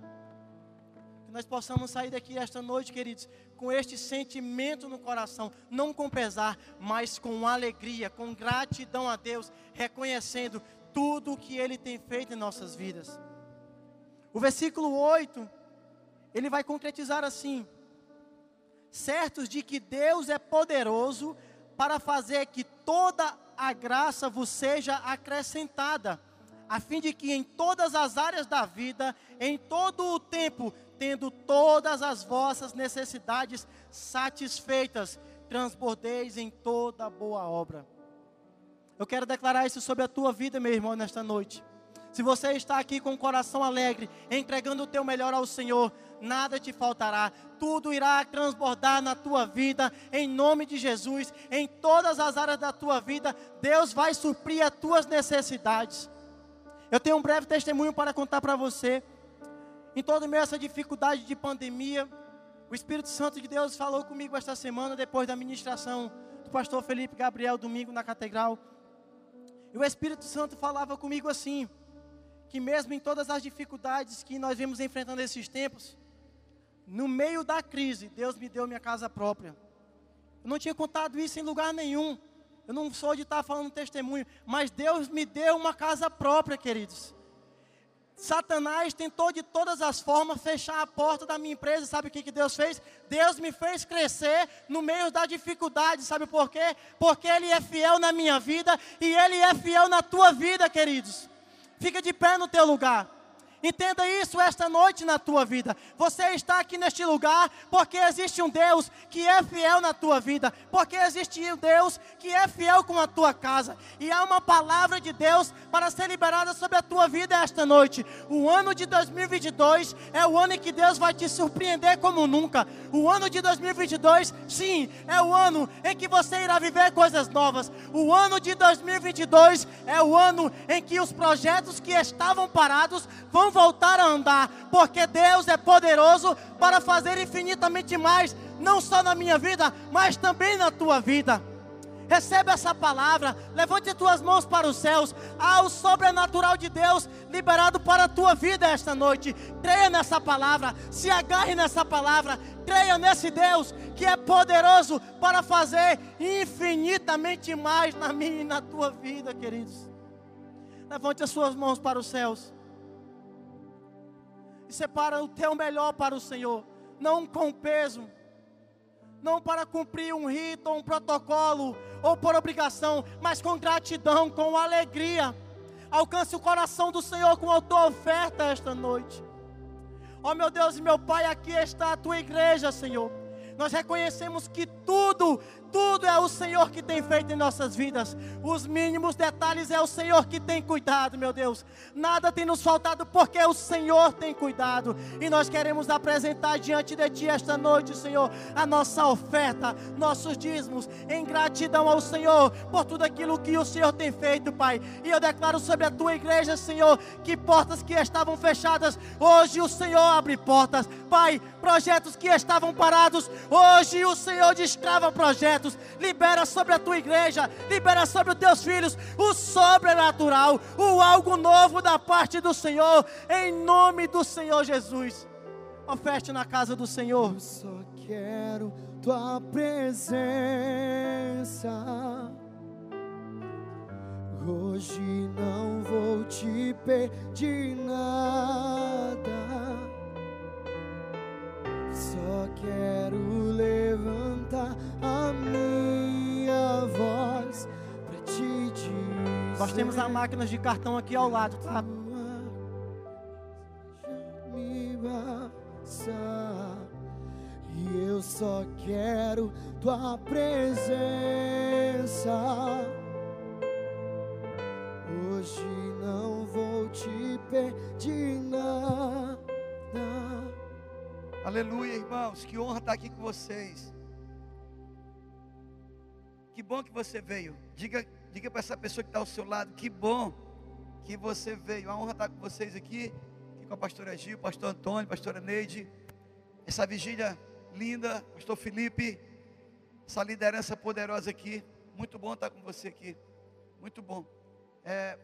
[1.34, 3.28] nós possamos sair daqui esta noite, queridos,
[3.58, 9.52] com este sentimento no coração, não com pesar, mas com alegria, com gratidão a Deus,
[9.74, 10.62] reconhecendo
[10.94, 13.20] tudo o que Ele tem feito em nossas vidas.
[14.32, 15.50] O versículo 8,
[16.36, 17.68] ele vai concretizar assim:
[18.92, 21.36] certos de que Deus é poderoso
[21.76, 26.22] para fazer que toda a graça vos seja acrescentada,
[26.70, 31.30] a fim de que em todas as áreas da vida, em todo o tempo, tendo
[31.30, 35.20] todas as vossas necessidades satisfeitas,
[35.50, 37.86] transbordeis em toda boa obra.
[38.98, 41.64] Eu quero declarar isso sobre a tua vida, meu irmão, nesta noite.
[42.14, 45.92] Se você está aqui com o coração alegre, entregando o teu melhor ao Senhor,
[46.22, 52.20] nada te faltará, tudo irá transbordar na tua vida, em nome de Jesus, em todas
[52.20, 56.08] as áreas da tua vida, Deus vai suprir as tuas necessidades.
[56.92, 59.02] Eu tenho um breve testemunho para contar para você.
[59.96, 62.10] Em todo meio essa dificuldade de pandemia,
[62.70, 66.12] o Espírito Santo de Deus falou comigo esta semana, depois da ministração
[66.44, 68.58] do pastor Felipe Gabriel, domingo na catedral.
[69.72, 71.70] E o Espírito Santo falava comigo assim:
[72.50, 75.98] que mesmo em todas as dificuldades que nós vemos enfrentando esses tempos,
[76.88, 79.56] no meio da crise, Deus me deu minha casa própria.
[80.44, 82.18] Eu não tinha contado isso em lugar nenhum.
[82.68, 87.14] Eu não sou de estar falando testemunho, mas Deus me deu uma casa própria, queridos.
[88.16, 91.86] Satanás tentou de todas as formas fechar a porta da minha empresa.
[91.86, 92.82] Sabe o que, que Deus fez?
[93.10, 96.04] Deus me fez crescer no meio da dificuldade.
[96.04, 96.76] Sabe por quê?
[97.00, 101.28] Porque Ele é fiel na minha vida e Ele é fiel na tua vida, queridos.
[101.80, 103.23] Fica de pé no teu lugar.
[103.64, 105.76] Entenda isso esta noite na tua vida.
[105.98, 110.54] Você está aqui neste lugar porque existe um Deus que é fiel na tua vida,
[110.70, 113.78] porque existe um Deus que é fiel com a tua casa.
[114.02, 118.06] E há uma palavra de Deus para ser liberada sobre a tua vida esta noite.
[118.30, 122.68] O ano de 2022 é o ano em que Deus vai te surpreender como nunca.
[122.92, 127.72] O ano de 2022, sim, é o ano em que você irá viver coisas novas.
[127.94, 133.53] O ano de 2022 é o ano em que os projetos que estavam parados vão
[133.54, 139.38] voltar a andar, porque Deus é poderoso para fazer infinitamente mais, não só na minha
[139.38, 141.42] vida, mas também na tua vida.
[142.10, 145.16] Recebe essa palavra, levante as tuas mãos para os céus.
[145.40, 149.34] Há o sobrenatural de Deus liberado para a tua vida esta noite.
[149.62, 156.00] Creia nessa palavra, se agarre nessa palavra, creia nesse Deus que é poderoso para fazer
[156.20, 159.90] infinitamente mais na minha e na tua vida, queridos.
[160.90, 162.54] Levante as suas mãos para os céus
[164.74, 166.64] separa o teu melhor para o Senhor,
[167.00, 168.10] não com peso,
[169.22, 174.58] não para cumprir um rito ou um protocolo ou por obrigação, mas com gratidão, com
[174.58, 175.34] alegria.
[175.90, 179.24] Alcance o coração do Senhor com a tua oferta esta noite.
[180.22, 183.12] Ó oh, meu Deus e meu Pai, aqui está a tua igreja, Senhor.
[183.58, 185.40] Nós reconhecemos que tudo,
[185.74, 188.16] tudo é o Senhor que tem feito em nossas vidas.
[188.44, 191.66] Os mínimos detalhes é o Senhor que tem cuidado, meu Deus.
[191.96, 194.96] Nada tem nos faltado porque o Senhor tem cuidado.
[195.20, 200.88] E nós queremos apresentar diante de Ti esta noite, Senhor, a nossa oferta, nossos dízimos,
[201.10, 204.80] em gratidão ao Senhor por tudo aquilo que o Senhor tem feito, Pai.
[205.04, 209.68] E eu declaro sobre a Tua igreja, Senhor, que portas que estavam fechadas, hoje o
[209.68, 210.88] Senhor abre portas.
[211.10, 215.63] Pai, projetos que estavam parados, hoje o Senhor destrava projetos
[216.00, 221.82] libera sobre a tua igreja, libera sobre os teus filhos o sobrenatural, o algo novo
[221.82, 225.28] da parte do Senhor, em nome do Senhor Jesus.
[225.88, 227.34] Oferte na casa do Senhor.
[227.34, 230.14] Eu só quero tua presença.
[234.46, 235.00] Hoje
[235.38, 239.14] não vou te pedir nada.
[241.94, 243.18] Só quero
[243.56, 247.68] levantar a minha voz
[248.08, 249.60] pra te dizer.
[249.60, 251.84] Nós temos a máquina de cartão aqui ao lado, tá?
[254.52, 256.12] Me basta,
[257.76, 260.92] e eu só quero tua presença.
[265.30, 265.66] Hoje
[266.02, 269.38] não vou te pedir nada.
[271.46, 272.46] Aleluia, irmãos.
[272.46, 273.94] Que honra estar aqui com vocês.
[276.54, 277.54] Que bom que você veio.
[277.76, 279.74] Diga, diga para essa pessoa que está ao seu lado.
[279.74, 280.34] Que bom
[281.04, 281.90] que você veio.
[281.90, 283.12] A honra estar com vocês aqui.
[283.58, 285.86] Aqui com a pastora Gil, pastor Antônio, pastora Neide.
[286.66, 287.38] Essa vigília
[287.74, 289.20] linda, pastor Felipe.
[290.08, 291.62] Essa liderança poderosa aqui.
[291.98, 293.18] Muito bom estar com você aqui.
[293.82, 294.26] Muito bom.
[294.86, 295.20] É,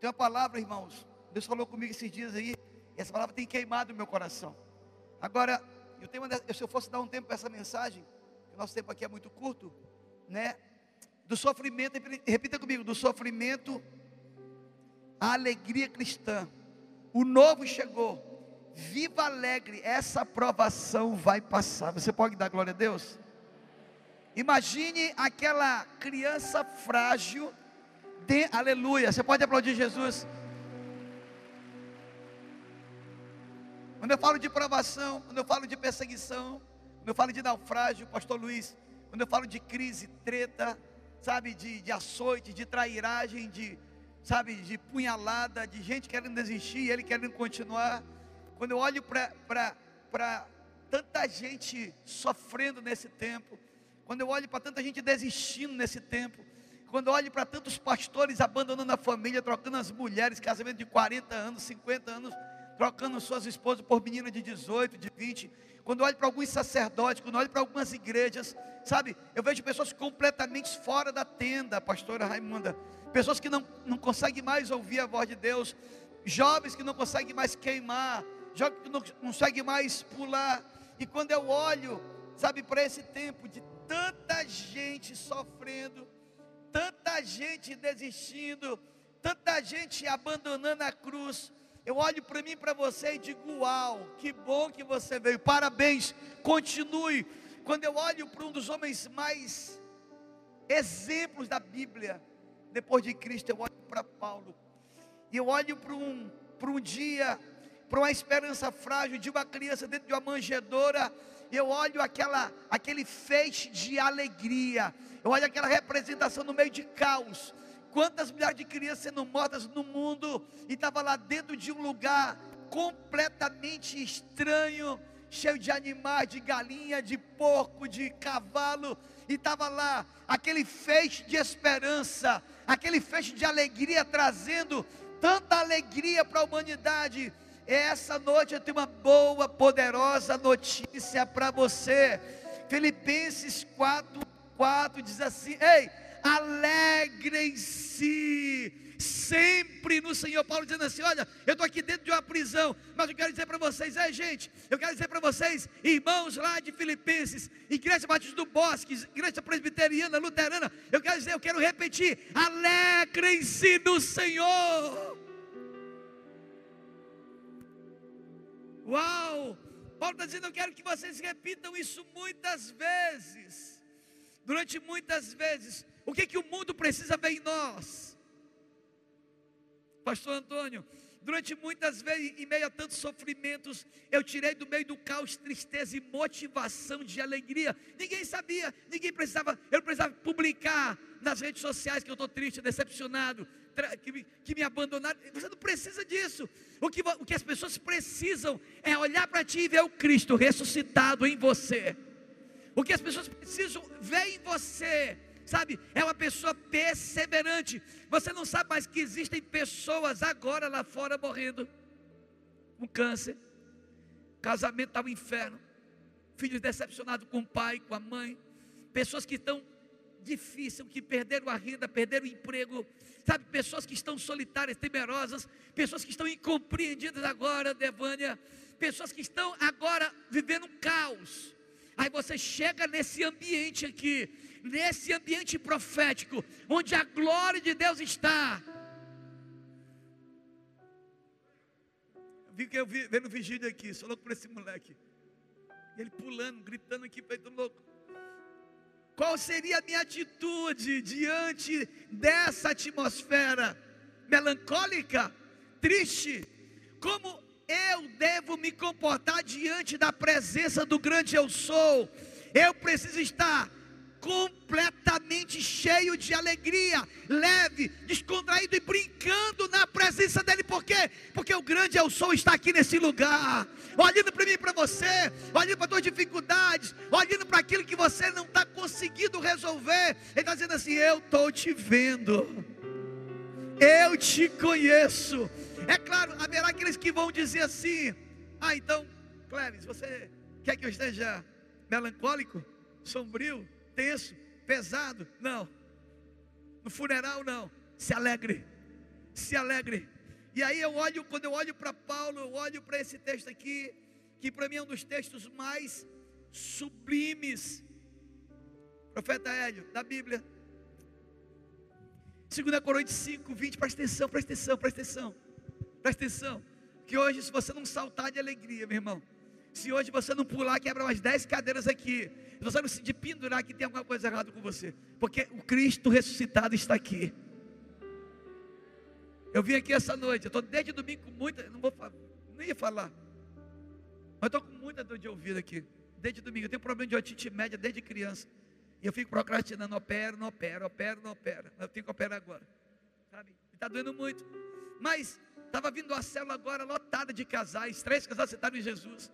[0.00, 1.06] tem uma palavra, irmãos.
[1.32, 2.56] Deus falou comigo esses dias aí.
[3.00, 4.54] Essa palavra tem queimado o meu coração.
[5.22, 5.62] Agora,
[6.02, 8.06] eu tenho uma, se eu fosse dar um tempo para essa mensagem,
[8.50, 9.72] que nosso tempo aqui é muito curto,
[10.28, 10.56] né?
[11.26, 13.82] Do sofrimento, repita comigo, do sofrimento
[15.18, 16.46] à alegria cristã.
[17.12, 18.28] O novo chegou.
[18.74, 21.92] Viva alegre, essa aprovação vai passar.
[21.92, 23.18] Você pode dar glória a Deus?
[24.36, 27.52] Imagine aquela criança frágil,
[28.26, 29.10] de, aleluia.
[29.10, 30.26] Você pode aplaudir Jesus?
[34.00, 36.58] Quando eu falo de provação, quando eu falo de perseguição,
[36.96, 38.74] quando eu falo de naufrágio, pastor Luiz,
[39.10, 40.78] quando eu falo de crise, treta,
[41.20, 43.78] sabe, de, de açoite, de trairagem, de,
[44.22, 48.02] sabe, de punhalada, de gente querendo desistir, ele querendo continuar.
[48.56, 50.46] Quando eu olho para
[50.90, 53.58] tanta gente sofrendo nesse tempo,
[54.06, 56.42] quando eu olho para tanta gente desistindo nesse tempo,
[56.90, 61.34] quando eu olho para tantos pastores abandonando a família, trocando as mulheres, casamento de 40
[61.34, 62.34] anos, 50 anos,
[62.80, 65.50] trocando suas esposas por meninas de 18, de 20.
[65.84, 68.56] Quando olho para alguns sacerdotes, quando olho para algumas igrejas,
[68.86, 72.74] sabe, eu vejo pessoas completamente fora da tenda, pastora Raimunda,
[73.12, 75.76] pessoas que não, não conseguem mais ouvir a voz de Deus,
[76.24, 78.24] jovens que não conseguem mais queimar,
[78.54, 80.64] jovens que não conseguem mais pular.
[80.98, 82.02] E quando eu olho,
[82.34, 86.08] sabe, para esse tempo de tanta gente sofrendo,
[86.72, 88.80] tanta gente desistindo,
[89.20, 91.52] tanta gente abandonando a cruz,
[91.84, 96.14] eu olho para mim, para você e digo: Uau, que bom que você veio, parabéns,
[96.42, 97.24] continue.
[97.64, 99.80] Quando eu olho para um dos homens mais
[100.68, 102.22] exemplos da Bíblia,
[102.72, 104.54] depois de Cristo, eu olho para Paulo,
[105.32, 107.38] e eu olho para um, para um dia,
[107.88, 111.12] para uma esperança frágil de uma criança dentro de uma manjedoura,
[111.50, 117.52] eu olho aquela, aquele feixe de alegria, eu olho aquela representação no meio de caos,
[117.92, 122.38] Quantas milhares de crianças sendo mortas no mundo e estava lá dentro de um lugar
[122.70, 128.96] completamente estranho, cheio de animais, de galinha, de porco, de cavalo,
[129.28, 134.84] e estava lá aquele feixe de esperança, aquele feixe de alegria, trazendo
[135.20, 137.32] tanta alegria para a humanidade.
[137.66, 142.20] Essa noite eu tenho uma boa, poderosa notícia para você.
[142.68, 144.20] Filipenses 4,
[144.56, 145.90] 4 diz assim: Ei,
[146.22, 147.80] alegrem-se
[148.98, 150.44] sempre no Senhor.
[150.44, 153.46] Paulo dizendo assim: Olha, eu estou aqui dentro de uma prisão, mas eu quero dizer
[153.46, 158.36] para vocês, é gente, eu quero dizer para vocês, irmãos lá de Filipenses, Igreja Batista
[158.36, 165.18] do Bosque, Igreja Presbiteriana, Luterana, eu quero dizer, eu quero repetir: alegrem-se no Senhor.
[168.86, 169.56] Uau!
[169.98, 173.54] Paulo está dizendo: Eu quero que vocês repitam isso muitas vezes,
[174.44, 175.84] durante muitas vezes.
[176.10, 178.18] O que, que o mundo precisa ver em nós?
[180.04, 180.84] Pastor Antônio,
[181.22, 185.96] durante muitas vezes, em meio a tantos sofrimentos, eu tirei do meio do caos tristeza
[185.96, 187.76] e motivação de alegria.
[187.96, 193.46] Ninguém sabia, ninguém precisava, eu precisava publicar nas redes sociais que eu estou triste, decepcionado,
[194.02, 195.16] que me, que me abandonaram.
[195.32, 196.48] Você não precisa disso.
[196.80, 200.34] O que, o que as pessoas precisam é olhar para ti e ver o Cristo
[200.34, 201.96] ressuscitado em você.
[202.74, 205.16] O que as pessoas precisam ver em você
[205.50, 205.80] sabe?
[205.94, 207.82] É uma pessoa perseverante.
[208.08, 211.68] Você não sabe mais que existem pessoas agora lá fora morrendo
[212.78, 213.36] com câncer,
[214.40, 215.60] casamento está no inferno,
[216.36, 218.38] filhos decepcionados com o pai, com a mãe,
[218.92, 219.62] pessoas que estão
[220.22, 222.86] difícil, que perderam a renda, perderam o emprego,
[223.26, 223.44] sabe?
[223.50, 228.38] Pessoas que estão solitárias, temerosas, pessoas que estão incompreendidas agora, Devânia,
[228.78, 231.54] pessoas que estão agora vivendo um caos.
[232.00, 234.16] Aí você chega nesse ambiente aqui,
[234.74, 238.62] nesse ambiente profético, onde a glória de Deus está.
[242.56, 244.96] Vi que eu vi vendo vigília aqui, sou louco por esse moleque.
[245.98, 247.78] Ele pulando, gritando aqui, feito louco.
[249.14, 253.66] Qual seria a minha atitude diante dessa atmosfera
[254.26, 255.30] melancólica,
[255.82, 256.48] triste?
[256.98, 257.28] Como
[257.70, 262.08] eu devo me comportar diante da presença do grande eu sou?
[262.52, 263.70] Eu preciso estar
[264.20, 270.62] completamente cheio de alegria, leve, descontraído e brincando na presença dele.
[270.62, 271.10] Por quê?
[271.32, 273.66] Porque o grande eu sou está aqui nesse lugar,
[273.96, 277.96] olhando para mim e para você, olhando para as tuas dificuldades, olhando para aquilo que
[277.96, 280.16] você não está conseguindo resolver.
[280.32, 282.64] Ele está dizendo assim: Eu estou te vendo,
[283.80, 285.48] eu te conheço.
[285.94, 288.14] É claro, haverá aqueles que vão dizer assim:
[288.60, 289.00] Ah, então,
[289.48, 290.30] Cleves, você
[290.64, 291.44] quer que eu esteja
[291.90, 292.64] melancólico,
[293.02, 293.58] sombrio?
[294.00, 294.34] tenso,
[294.66, 295.26] pesado.
[295.40, 295.68] Não.
[296.84, 297.70] No funeral, não.
[297.98, 298.64] Se alegre.
[299.34, 300.08] Se alegre.
[300.54, 303.94] E aí eu olho, quando eu olho para Paulo, eu olho para esse texto aqui,
[304.40, 306.06] que para mim é um dos textos mais
[306.50, 307.84] sublimes.
[309.12, 310.42] Profeta Hélio, da Bíblia.
[312.48, 315.49] 2 Coríntios 5, 20, presta atenção, presta atenção, presta atenção.
[316.02, 316.62] Presta atenção.
[317.06, 319.22] Que hoje, se você não saltar de alegria, meu irmão,
[319.72, 322.30] se hoje você não pular, quebra umas 10 cadeiras aqui.
[322.58, 324.94] Se você não se de pendurar, que tem alguma coisa errada com você.
[325.18, 327.32] Porque o Cristo ressuscitado está aqui.
[329.52, 330.46] Eu vim aqui essa noite.
[330.46, 331.68] Eu estou desde domingo com muita.
[331.70, 331.92] Não vou.
[332.56, 333.10] Nem ia falar.
[334.40, 335.84] Mas estou com muita dor de ouvido aqui.
[336.18, 336.66] Desde domingo.
[336.66, 338.46] Eu tenho problema de otite média desde criança.
[339.02, 339.96] E eu fico procrastinando.
[339.96, 341.70] Opero, não opero, opero, não opero.
[341.78, 342.62] Eu tenho que operar agora.
[343.30, 343.52] Sabe?
[343.72, 344.44] Está doendo muito.
[345.00, 345.40] Mas
[345.70, 348.02] estava vindo a célula agora lotada de casais.
[348.02, 349.30] Três casais sentaram em Jesus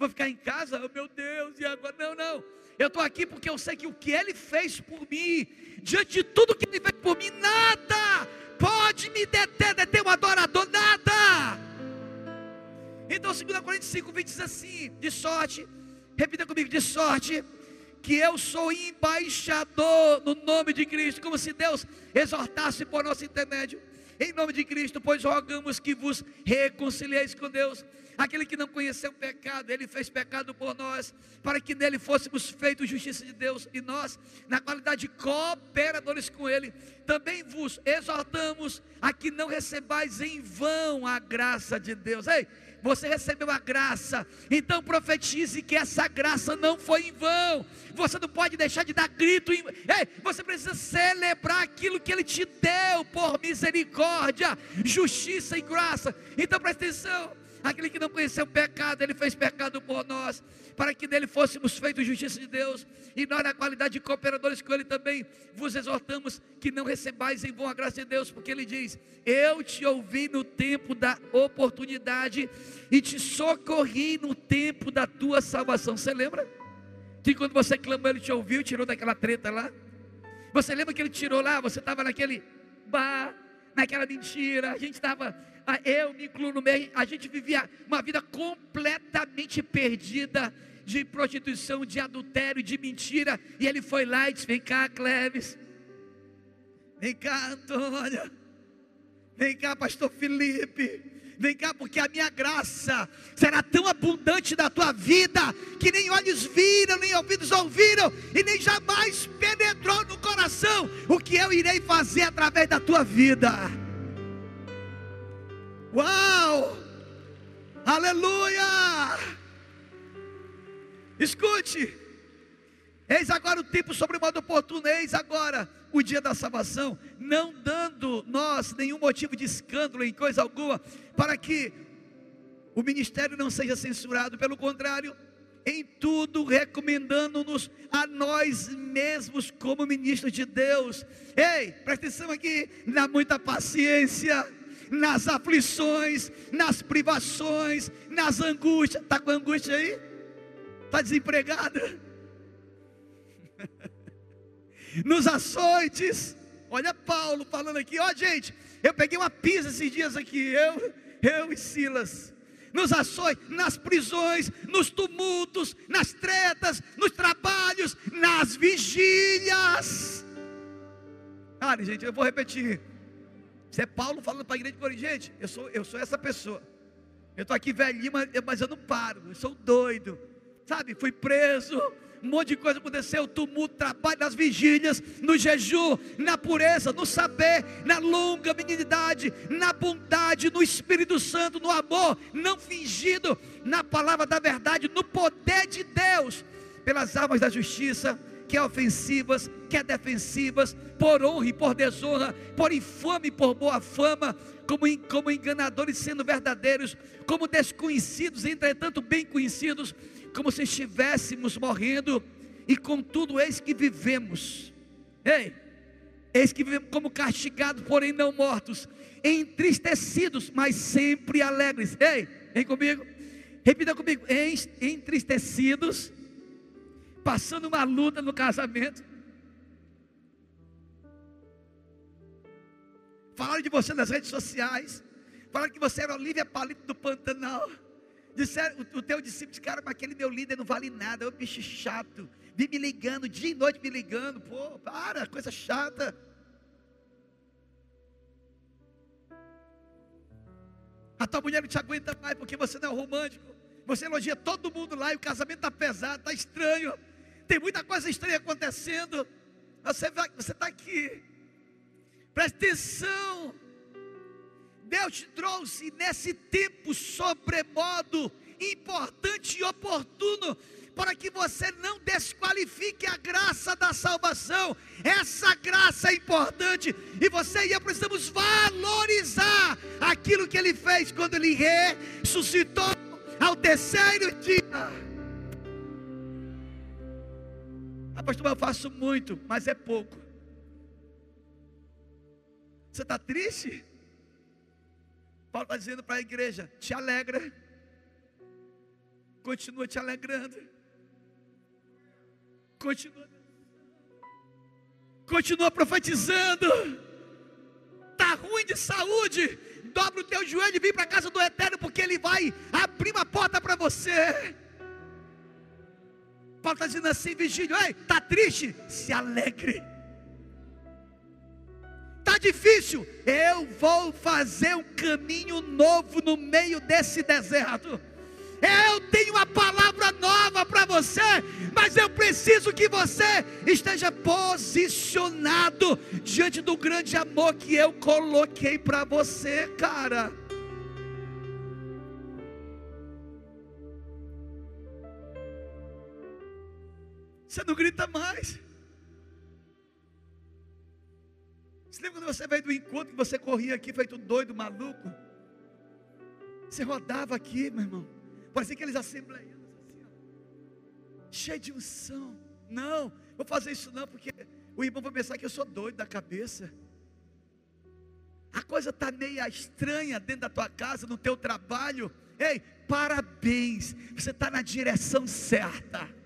[0.00, 1.94] vou ficar em casa, oh, meu Deus, e agora?
[1.98, 2.42] Não, não.
[2.78, 5.46] Eu estou aqui porque eu sei que o que Ele fez por mim,
[5.82, 8.26] diante de tudo que Ele fez por mim, nada
[8.58, 11.60] pode me deter, deter um adorador, nada.
[13.10, 15.68] Então, 2 Coríntios 5, 20 diz assim: de sorte,
[16.16, 17.44] repita comigo, de sorte,
[18.00, 23.82] que eu sou embaixador no nome de Cristo, como se Deus exortasse por nosso intermédio.
[24.20, 27.84] Em nome de Cristo, pois rogamos que vos reconcilieis com Deus
[28.22, 32.50] aquele que não conheceu o pecado, ele fez pecado por nós, para que nele fôssemos
[32.50, 36.70] feitos justiça de Deus, e nós, na qualidade de cooperadores com ele,
[37.06, 42.26] também vos exortamos a que não recebais em vão a graça de Deus.
[42.26, 42.46] Ei,
[42.82, 47.66] você recebeu a graça, então profetize que essa graça não foi em vão.
[47.94, 49.52] Você não pode deixar de dar grito.
[49.52, 49.64] Em...
[49.66, 56.14] Ei, você precisa celebrar aquilo que Ele te deu por misericórdia, justiça e graça.
[56.36, 57.40] Então presta atenção.
[57.62, 60.42] Aquele que não conheceu o pecado, ele fez pecado por nós,
[60.76, 64.72] para que nele fôssemos feitos justiça de Deus, e nós, na qualidade de cooperadores com
[64.72, 68.64] Ele também, vos exortamos que não recebais em vão a graça de Deus, porque Ele
[68.64, 72.48] diz: Eu te ouvi no tempo da oportunidade
[72.90, 75.96] e te socorri no tempo da tua salvação.
[75.96, 76.48] Você lembra?
[77.22, 79.70] Que quando você clamou, Ele te ouviu, tirou daquela treta lá.
[80.54, 81.60] Você lembra que Ele tirou lá?
[81.60, 82.42] Você estava naquele
[82.86, 83.34] bar,
[83.74, 85.36] naquela mentira, a gente estava
[85.84, 90.52] eu me incluo no meio, a gente vivia uma vida completamente perdida
[90.84, 95.58] de prostituição, de adultério, de mentira, e ele foi lá e disse: Vem cá, Cleves,
[97.00, 98.30] vem cá, Antônia,
[99.36, 101.02] vem cá, Pastor Felipe,
[101.38, 106.44] vem cá, porque a minha graça será tão abundante na tua vida, que nem olhos
[106.44, 112.22] viram, nem ouvidos ouviram, e nem jamais penetrou no coração o que eu irei fazer
[112.22, 113.50] através da tua vida.
[115.92, 116.76] Uau!
[117.84, 119.18] Aleluia!
[121.18, 121.92] Escute,
[123.08, 127.52] eis agora o tempo sobre o modo oportuno, eis agora o dia da salvação, não
[127.52, 130.78] dando nós nenhum motivo de escândalo em coisa alguma,
[131.16, 131.72] para que
[132.74, 135.14] o ministério não seja censurado, pelo contrário,
[135.66, 141.04] em tudo recomendando-nos a nós mesmos como ministros de Deus.
[141.36, 144.46] Ei, presta atenção aqui, dá muita paciência
[144.90, 149.02] nas aflições, nas privações, nas angústias.
[149.02, 149.98] Está com angústia aí?
[150.86, 151.98] Está desempregada?
[155.04, 156.36] Nos açoites.
[156.68, 161.52] Olha Paulo falando aqui, ó gente, eu peguei uma pisa esses dias aqui, eu, eu
[161.52, 162.32] e Silas.
[162.72, 170.24] Nos ações, nas prisões, nos tumultos, nas tretas, nos trabalhos, nas vigílias.
[171.60, 172.80] Ah, gente, eu vou repetir.
[173.70, 176.18] Isso é Paulo falando para a igreja de Corinto, gente, eu sou, eu sou essa
[176.18, 176.62] pessoa.
[177.36, 180.18] Eu estou aqui velhinho, mas, mas eu não paro, eu sou doido.
[180.66, 181.80] Sabe, fui preso,
[182.22, 187.64] um monte de coisa aconteceu, tumulto, trabalho nas vigílias, no jejum, na pureza, no saber,
[187.84, 194.38] na longa benignidade, na bondade, no Espírito Santo, no amor, não fingido, na palavra da
[194.38, 196.44] verdade, no poder de Deus,
[196.84, 198.18] pelas armas da justiça,
[198.50, 204.36] quer ofensivas, quer defensivas, por honra e por desonra, por infame e por boa fama,
[204.66, 206.96] como, como enganadores sendo verdadeiros,
[207.26, 209.94] como desconhecidos, entretanto bem conhecidos,
[210.34, 212.22] como se estivéssemos morrendo,
[212.66, 214.72] e contudo, eis que vivemos.
[215.24, 215.52] Ei,
[216.34, 218.88] eis que vivemos como castigados, porém não mortos,
[219.22, 221.96] entristecidos, mas sempre alegres.
[222.00, 223.06] Ei, vem comigo,
[223.64, 224.24] repita comigo:
[224.80, 226.12] entristecidos,
[227.30, 229.04] passando uma luta no casamento.
[233.36, 235.04] Falaram de você nas redes sociais.
[235.52, 237.70] Falaram que você era Olivia Palito do Pantanal.
[238.34, 241.30] Disseram, o, o teu discípulo cara, mas aquele meu líder não vale nada, é um
[241.30, 242.28] bicho chato.
[242.58, 244.40] Me ligando, dia e noite me ligando.
[244.40, 246.16] Pô, para, coisa chata.
[251.16, 253.54] A tua mulher não te aguenta mais porque você não é romântico.
[253.86, 256.92] Você elogia todo mundo lá e o casamento está pesado, está estranho.
[257.50, 259.26] Tem muita coisa estranha acontecendo.
[259.82, 261.20] Você está aqui.
[262.32, 263.52] Preste atenção.
[264.84, 268.30] Deus te trouxe nesse tempo sobremodo
[268.60, 270.56] importante e oportuno
[270.94, 274.76] para que você não desqualifique a graça da salvação.
[275.02, 281.34] Essa graça é importante e você e eu precisamos valorizar aquilo que ele fez quando
[281.34, 282.94] ele ressuscitou
[283.40, 285.09] ao terceiro dia.
[288.22, 290.16] Pastor, eu faço muito, mas é pouco.
[292.92, 293.84] Você está triste?
[295.52, 297.52] Paulo está dizendo para a igreja: te alegra,
[299.42, 300.56] continua te alegrando,
[302.78, 303.28] continua,
[305.26, 306.68] continua profetizando.
[308.12, 309.56] Está ruim de saúde,
[309.94, 313.12] dobra o teu joelho e vem para a casa do Eterno, porque Ele vai abrir
[313.12, 314.54] uma porta para você.
[316.62, 318.74] Paulo está dizendo assim, Vigílio, ei, está triste?
[318.88, 319.82] Se alegre.
[322.18, 328.00] Está difícil, eu vou fazer um caminho novo no meio desse deserto.
[328.62, 331.42] Eu tenho uma palavra nova para você,
[331.74, 339.04] mas eu preciso que você esteja posicionado diante do grande amor que eu coloquei para
[339.04, 340.30] você, cara.
[347.50, 348.60] Você não grita mais.
[351.90, 355.12] Você lembra quando você veio do encontro que você corria aqui feito doido, maluco?
[356.68, 358.08] Você rodava aqui, meu irmão.
[358.54, 362.38] Parecia aqueles assembleianos assim, ó, cheio de unção.
[362.70, 364.32] Não, vou fazer isso não, porque
[364.76, 366.72] o irmão vai pensar que eu sou doido da cabeça.
[368.52, 372.12] A coisa está meio estranha dentro da tua casa, no teu trabalho.
[372.38, 376.19] Ei, parabéns, você está na direção certa.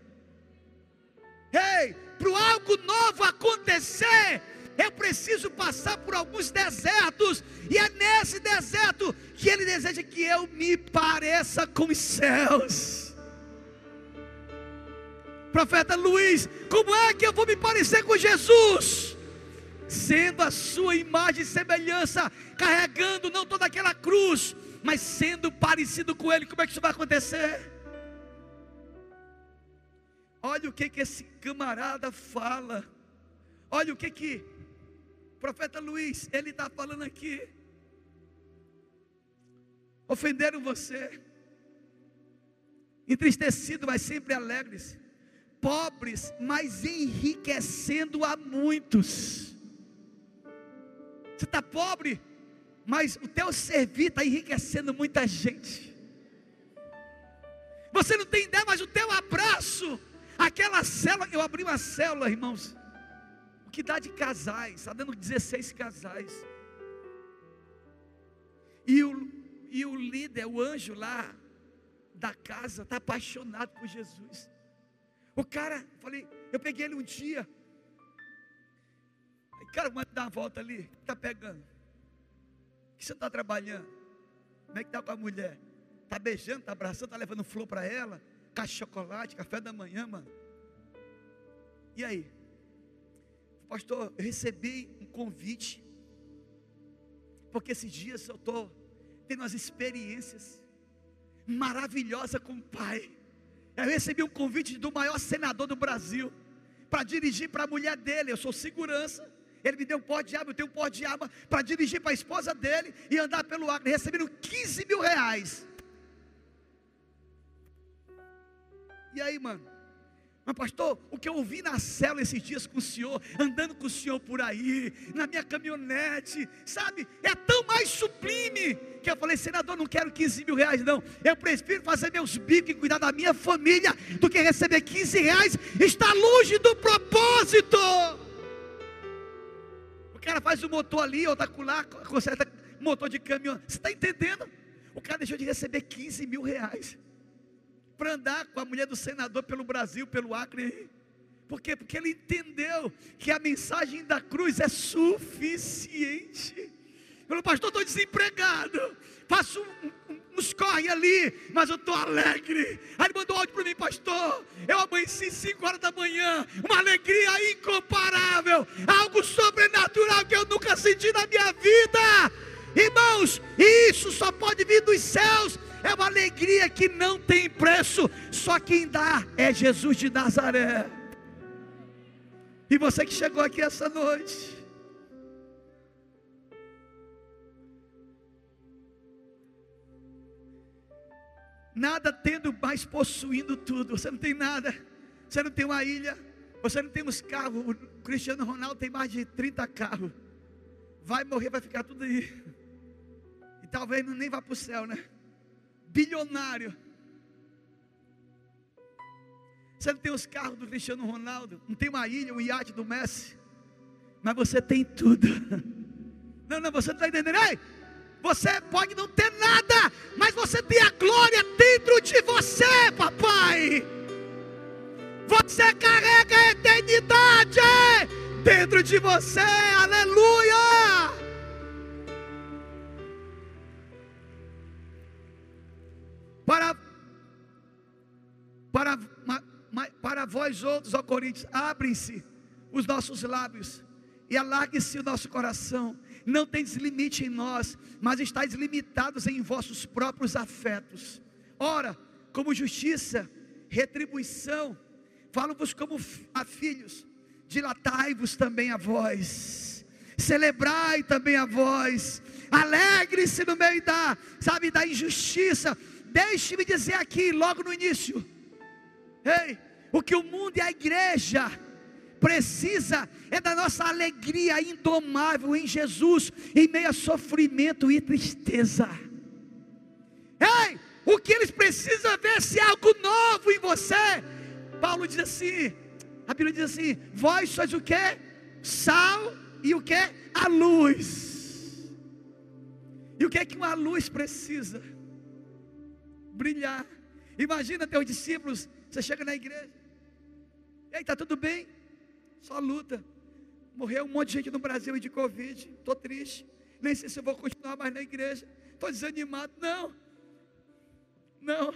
[1.54, 4.42] Ei, para algo novo acontecer,
[4.76, 10.48] eu preciso passar por alguns desertos, e é nesse deserto que Ele deseja que eu
[10.48, 13.14] me pareça com os céus.
[15.52, 19.16] Profeta Luiz, como é que eu vou me parecer com Jesus?
[19.86, 26.32] Sendo a sua imagem e semelhança, carregando não toda aquela cruz, mas sendo parecido com
[26.32, 27.73] Ele, como é que isso vai acontecer?
[30.46, 32.86] Olha o que que esse camarada fala.
[33.70, 34.44] Olha o que que
[35.36, 37.48] o profeta Luiz, ele está falando aqui.
[40.06, 41.18] Ofenderam você.
[43.08, 44.98] Entristecido, mas sempre alegres.
[45.62, 49.56] Pobres, mas enriquecendo a muitos.
[51.38, 52.20] Você está pobre,
[52.84, 55.90] mas o teu servir está enriquecendo muita gente.
[57.94, 59.98] Você não tem ideia, mas o teu abraço
[60.38, 62.76] Aquela célula, eu abri uma célula, irmãos,
[63.66, 66.32] o que dá de casais, está dando 16 casais.
[68.86, 69.30] E o,
[69.70, 71.34] e o líder, o anjo lá
[72.14, 74.50] da casa, está apaixonado por Jesus.
[75.34, 77.48] O cara, falei, eu peguei ele um dia.
[79.74, 81.58] Cara, manda dar uma volta ali, está pegando.
[81.58, 83.88] O que você está trabalhando?
[84.66, 85.58] Como é que está com a mulher?
[86.04, 88.22] Está beijando, está abraçando, está levando flor para ela?
[88.54, 90.30] Caixa de chocolate, café da manhã, mano.
[91.96, 92.22] E aí?
[93.68, 95.82] Pastor, eu recebi um convite.
[97.52, 98.70] Porque esses dias eu estou
[99.28, 100.62] tendo umas experiências
[101.46, 103.10] maravilhosas com o Pai.
[103.76, 106.32] Eu recebi um convite do maior senador do Brasil
[106.88, 108.30] para dirigir para a mulher dele.
[108.30, 109.22] Eu sou segurança.
[109.64, 112.00] Ele me deu um pó de arma, eu tenho um pó de arma para dirigir
[112.00, 115.66] para a esposa dele e andar pelo Acre, recebendo 15 mil reais.
[119.14, 119.74] E aí, mano?
[120.44, 123.86] Mas, pastor, o que eu ouvi na cela esses dias com o senhor, andando com
[123.86, 129.38] o senhor por aí, na minha caminhonete, sabe, é tão mais sublime, que eu falei,
[129.38, 131.02] senador, não quero 15 mil reais, não.
[131.24, 135.58] Eu prefiro fazer meus bicos e cuidar da minha família, do que receber 15 reais,
[135.80, 137.78] está longe do propósito.
[140.14, 142.46] O cara faz o motor ali, ou tá lá, conserta
[142.80, 143.58] motor de caminhão.
[143.66, 144.46] Você está entendendo?
[144.94, 146.98] O cara deixou de receber 15 mil reais
[147.96, 150.88] para andar com a mulher do senador pelo Brasil, pelo Acre.
[151.48, 151.76] Por quê?
[151.76, 156.70] Porque ele entendeu que a mensagem da cruz é suficiente.
[157.28, 158.96] Falou, pastor, estou desempregado.
[159.26, 162.78] Faço um, um, uns corre ali, mas eu estou alegre.
[162.98, 164.44] Aí ele mandou áudio para mim, pastor.
[164.68, 166.46] Eu amanheci 5 horas da manhã.
[166.62, 168.66] Uma alegria incomparável.
[168.86, 172.32] Algo sobrenatural que eu nunca senti na minha vida.
[172.74, 175.58] Irmãos, isso só pode vir dos céus.
[175.82, 180.90] É uma alegria que não tem preço, só quem dá é Jesus de Nazaré.
[182.70, 184.56] E você que chegou aqui essa noite,
[191.74, 194.74] nada tendo mais possuindo tudo, você não tem nada,
[195.28, 196.16] você não tem uma ilha,
[196.62, 200.10] você não tem uns carros, o Cristiano Ronaldo tem mais de 30 carros,
[201.04, 202.32] vai morrer, vai ficar tudo aí,
[203.74, 205.02] talvez nem vá para o céu, né?
[205.94, 206.76] bilionário.
[209.78, 212.84] Você não tem os carros do Cristiano Ronaldo, não tem uma ilha, um iate do
[212.84, 213.36] Messi,
[214.22, 215.26] mas você tem tudo.
[216.46, 217.38] Não, não, você não está entendendo?
[217.48, 217.58] Ei,
[218.22, 223.82] você pode não ter nada, mas você tem a glória dentro de você, papai.
[225.26, 227.60] Você carrega a eternidade
[228.44, 231.23] dentro de você, aleluia.
[236.44, 236.74] Para,
[238.72, 238.98] para,
[240.02, 242.24] para vós outros, ó Coríntios, abrem-se
[242.70, 243.82] os nossos lábios
[244.28, 245.98] e alargue-se o nosso coração.
[246.26, 251.20] Não tendes limite em nós, mas estáis limitados em vossos próprios afetos.
[251.58, 251.96] Ora,
[252.32, 253.30] como justiça,
[253.68, 254.76] retribuição,
[255.32, 255.98] falo-vos como
[256.34, 257.06] a filhos,
[257.46, 259.84] dilatai-vos também a vós,
[260.16, 265.76] celebrai também a vós, alegre-se no meio da, sabe, da injustiça,
[266.14, 268.24] Deixe-me dizer aqui, logo no início.
[269.24, 269.58] Ei,
[269.90, 271.50] o que o mundo e a igreja
[272.20, 278.88] precisa é da nossa alegria indomável em Jesus, em meio a sofrimento e tristeza.
[280.38, 284.22] Ei, o que eles precisam é ver se há algo novo em você.
[284.80, 285.72] Paulo diz assim,
[286.28, 288.18] a Bíblia diz assim: vós sois o que?
[288.62, 289.34] Sal
[289.64, 289.94] e o que?
[290.32, 291.92] A luz.
[293.18, 294.93] E o que é que uma luz precisa?
[296.34, 296.86] Brilhar.
[297.38, 299.70] Imagina teus discípulos, você chega na igreja,
[300.92, 301.66] e aí está tudo bem,
[302.40, 303.02] só luta.
[303.74, 306.46] Morreu um monte de gente no Brasil de Covid, estou triste,
[306.80, 309.52] nem sei se vou continuar mais na igreja, estou desanimado.
[309.60, 309.94] Não,
[311.40, 311.74] não.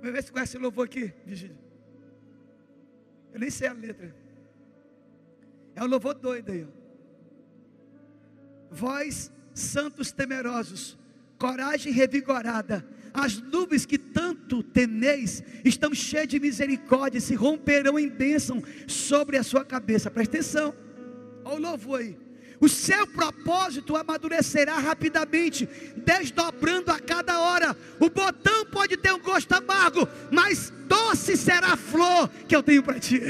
[0.00, 1.65] Vamos ver se conhece esse louvor aqui, Vigília.
[3.36, 4.16] Eu nem sei a letra.
[5.74, 6.64] É um louvor doido aí.
[6.64, 6.68] Ó.
[8.70, 10.98] Vós, santos temerosos,
[11.36, 18.62] coragem revigorada, as nuvens que tanto temeis estão cheias de misericórdia, se romperão em bênção
[18.88, 20.10] sobre a sua cabeça.
[20.10, 20.74] Presta atenção.
[21.44, 22.25] Olha o louvor aí.
[22.60, 27.76] O seu propósito amadurecerá rapidamente, desdobrando a cada hora.
[28.00, 32.82] O botão pode ter um gosto amargo, mas doce será a flor que eu tenho
[32.82, 33.20] para ti.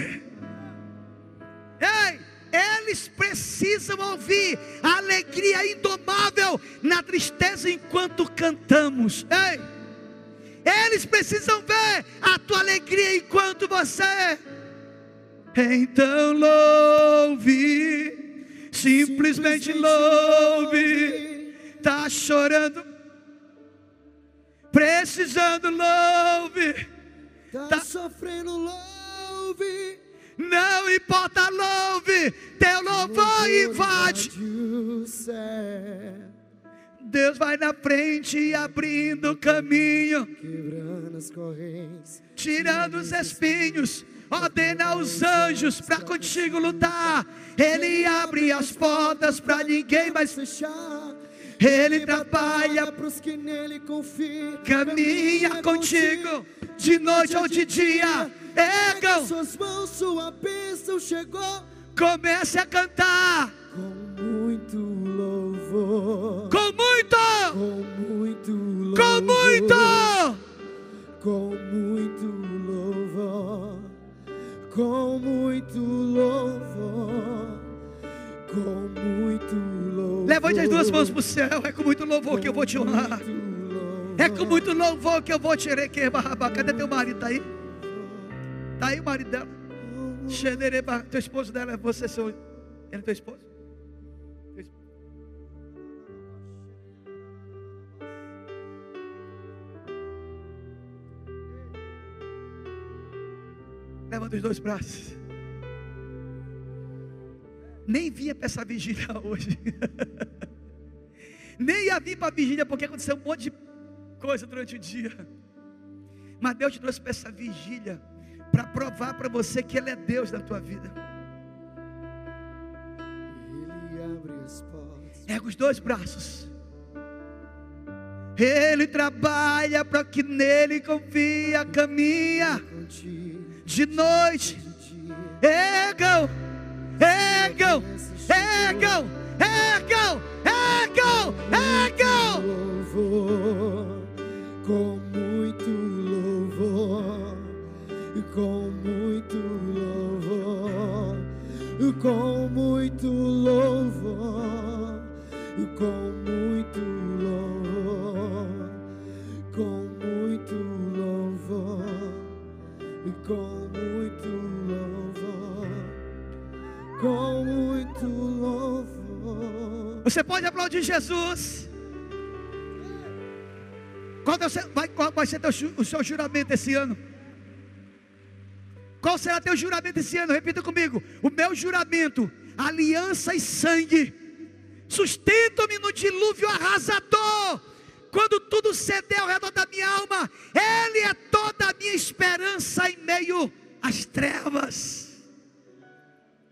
[1.80, 2.20] Ei,
[2.52, 9.26] eles precisam ouvir a alegria indomável na tristeza enquanto cantamos.
[9.28, 9.60] Ei,
[10.86, 14.38] eles precisam ver a tua alegria enquanto você.
[15.56, 18.25] Então louve
[18.76, 21.54] Simplesmente louve.
[21.82, 22.84] Tá chorando.
[24.70, 26.86] Precisando louve.
[27.50, 29.98] Tá, tá sofrendo louve.
[30.36, 32.30] Não importa louve.
[32.58, 34.30] Teu louvor invade.
[37.00, 45.22] Deus vai na frente abrindo o caminho, quebrando as correntes, tirando os espinhos ordena aos
[45.22, 47.26] anjos para contigo lutar.
[47.56, 51.14] Ele abre as portas para ninguém mais fechar.
[51.58, 54.58] Ele trabalha para os que nele confiam.
[54.64, 56.44] Caminha contigo
[56.76, 58.30] de noite ou de dia.
[58.54, 61.64] Ergam suas mãos, sua bênção chegou.
[61.96, 66.50] Comece a cantar com muito louvor.
[66.50, 67.16] Com muito.
[67.52, 68.96] Com muito louvor.
[68.96, 69.76] Com muito.
[71.22, 72.26] Com muito
[72.66, 73.75] louvor
[74.76, 77.58] com muito louvor,
[78.52, 79.54] com muito
[79.96, 80.26] louvor.
[80.26, 82.78] Levante as duas mãos para o céu, é com muito louvor que eu vou te
[82.78, 83.18] honrar.
[84.18, 86.36] É com muito louvor que eu vou te requeimar.
[86.52, 87.16] Cadê teu marido?
[87.16, 87.42] Está aí?
[88.74, 89.48] Está aí o marido dela?
[91.10, 92.28] Teu esposo dela é você, seu.
[92.28, 92.36] Ele
[92.92, 93.55] é teu esposo?
[104.26, 105.16] Levanta os dois braços.
[107.86, 109.57] Nem vinha para essa vigília hoje.
[111.58, 113.53] Nem ia vir para a vigília porque aconteceu um monte de
[114.18, 115.12] coisa durante o dia.
[116.40, 118.03] Mas Deus te trouxe para essa vigília
[118.50, 120.92] para provar para você que Ele é Deus na tua vida.
[122.98, 125.24] Ele abre as portas.
[125.28, 126.50] Erga os dois braços.
[128.36, 132.58] Ele trabalha para que nele confia, caminha.
[132.58, 134.59] Contigo de noite.
[135.43, 136.30] Ergam,
[137.01, 137.83] ergam,
[138.29, 139.05] ergam,
[139.38, 142.43] ergam, ergam, ergam.
[142.47, 144.03] Louvor,
[144.64, 145.71] com muito
[146.11, 147.37] louvor,
[148.34, 149.37] com muito
[149.75, 151.17] louvor,
[152.01, 154.05] com muito louvor,
[170.07, 171.68] Você pode aplaudir Jesus.
[174.24, 174.38] Qual,
[174.72, 176.96] vai, qual vai ser teu, o seu juramento esse ano?
[179.00, 180.33] Qual será teu juramento esse ano?
[180.33, 181.03] Repita comigo.
[181.20, 184.14] O meu juramento, aliança e sangue,
[184.88, 187.61] sustenta-me no dilúvio arrasador
[188.12, 192.96] quando tudo ceder ao redor da minha alma, Ele é toda a minha esperança em
[192.99, 193.53] meio
[193.83, 195.24] às trevas.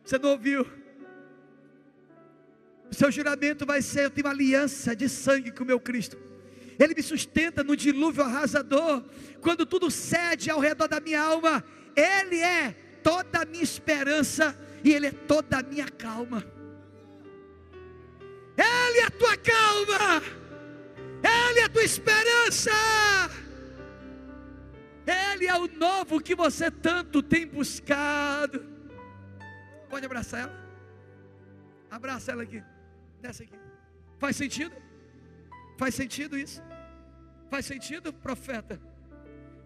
[0.05, 0.84] Você não ouviu?
[2.95, 6.17] Seu juramento vai ser: eu tenho aliança de sangue com o meu Cristo.
[6.79, 9.05] Ele me sustenta no dilúvio arrasador.
[9.41, 11.65] Quando tudo cede ao redor da minha alma,
[11.97, 12.73] Ele é
[13.03, 16.45] toda a minha esperança e Ele é toda a minha calma.
[18.57, 20.23] Ele é a tua calma.
[21.23, 22.71] Ele é a tua esperança.
[25.07, 28.65] Ele é o novo que você tanto tem buscado.
[29.89, 30.65] Pode abraçar ela?
[31.91, 32.63] Abraça ela aqui.
[33.25, 33.55] Desce aqui.
[34.19, 34.75] Faz sentido?
[35.79, 36.63] Faz sentido isso?
[37.49, 38.79] Faz sentido, profeta?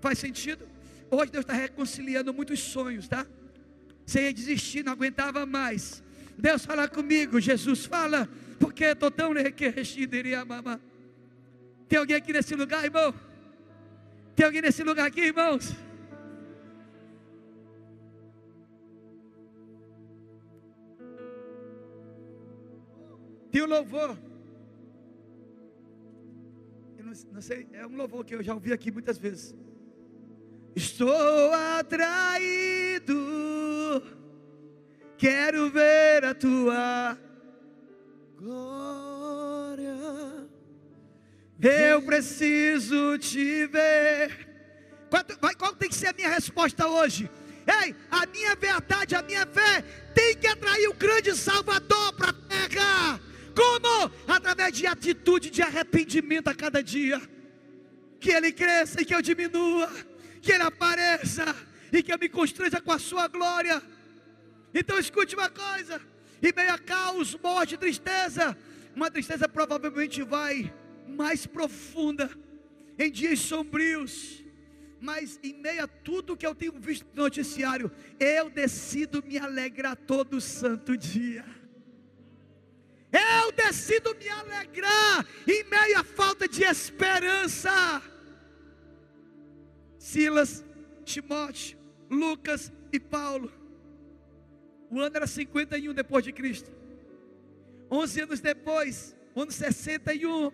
[0.01, 0.69] Faz sentido?
[1.11, 3.27] Hoje Deus está reconciliando muitos sonhos, tá?
[4.07, 6.05] Você ia desistir, não aguentava mais.
[6.39, 8.29] Deus fala comigo, Jesus fala,
[8.61, 10.17] porque estou tão requerido,
[10.47, 10.79] mamar.
[11.89, 13.13] Tem alguém aqui nesse lugar, irmão?
[14.37, 15.75] Tem alguém nesse lugar aqui, irmãos?
[23.51, 24.17] Tem um louvor.
[26.97, 29.55] Eu não, não sei, é um louvor que eu já ouvi aqui muitas vezes.
[30.75, 33.15] Estou atraído,
[35.17, 37.19] quero ver a tua
[38.39, 39.97] Glória.
[41.61, 44.49] Eu preciso te ver.
[45.11, 45.25] Qual,
[45.57, 47.29] qual tem que ser a minha resposta hoje?
[47.67, 49.83] Ei, a minha verdade, a minha fé
[50.15, 53.21] tem que atrair o grande Salvador para a terra.
[53.59, 54.13] Como?
[54.29, 57.21] Através de atitude de arrependimento a cada dia.
[58.21, 59.91] Que ele cresça e que eu diminua.
[60.41, 61.45] Que ele apareça
[61.93, 63.83] e que eu me constranja com a sua glória.
[64.73, 66.01] Então escute uma coisa:
[66.41, 68.57] em meio a caos, morte, tristeza,
[68.95, 70.73] uma tristeza provavelmente vai
[71.09, 72.31] mais profunda,
[72.99, 74.45] em dias sombrios,
[75.01, 77.91] mas em meio a tudo que eu tenho visto no noticiário,
[78.21, 81.58] eu decido me alegrar todo santo dia.
[83.13, 88.03] Eu decido me alegrar em meio à falta de esperança.
[89.99, 90.65] Silas,
[91.05, 91.79] Timóteo,
[92.11, 93.51] Lucas e Paulo.
[94.91, 96.71] O ano era 51 depois de Cristo.
[97.91, 100.51] 11 anos depois, ano 61,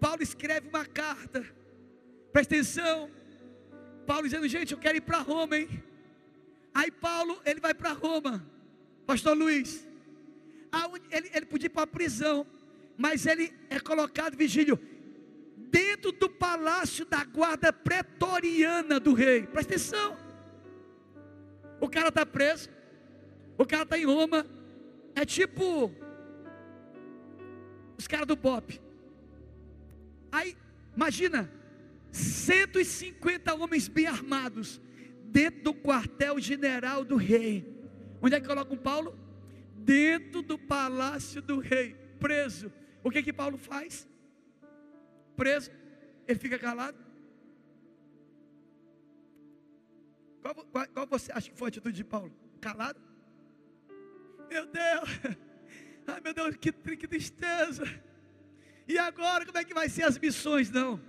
[0.00, 1.44] Paulo escreve uma carta.
[2.32, 3.10] Presta atenção.
[4.06, 5.82] Paulo dizendo, gente, eu quero ir para Roma, hein?
[6.74, 8.46] Aí Paulo, ele vai para Roma.
[9.06, 9.86] Pastor Luiz.
[11.10, 12.46] Ele, ele podia ir para a prisão,
[12.96, 14.78] mas ele é colocado, vigílio,
[15.56, 19.46] dentro do palácio da guarda pretoriana do rei.
[19.46, 20.16] Presta atenção.
[21.80, 22.70] O cara está preso.
[23.58, 24.46] O cara está em Roma.
[25.14, 25.92] É tipo
[27.98, 28.80] os caras do Bop.
[30.30, 30.56] Aí,
[30.94, 31.50] imagina,
[32.12, 34.80] 150 homens bem armados
[35.24, 37.74] dentro do quartel-general do rei.
[38.20, 39.18] Onde é que colocam Paulo?
[39.86, 42.72] Dentro do palácio do rei, preso.
[43.04, 44.08] O que que Paulo faz?
[45.36, 45.70] Preso,
[46.26, 46.98] ele fica calado.
[50.42, 52.32] Qual, qual- qual você acha que foi a atitude de Paulo?
[52.60, 53.00] Calado?
[54.50, 55.08] Meu Deus,
[56.06, 57.84] ai meu Deus, que, que tristeza.
[58.88, 60.70] E agora, como é que vai ser as missões?
[60.70, 61.00] Não.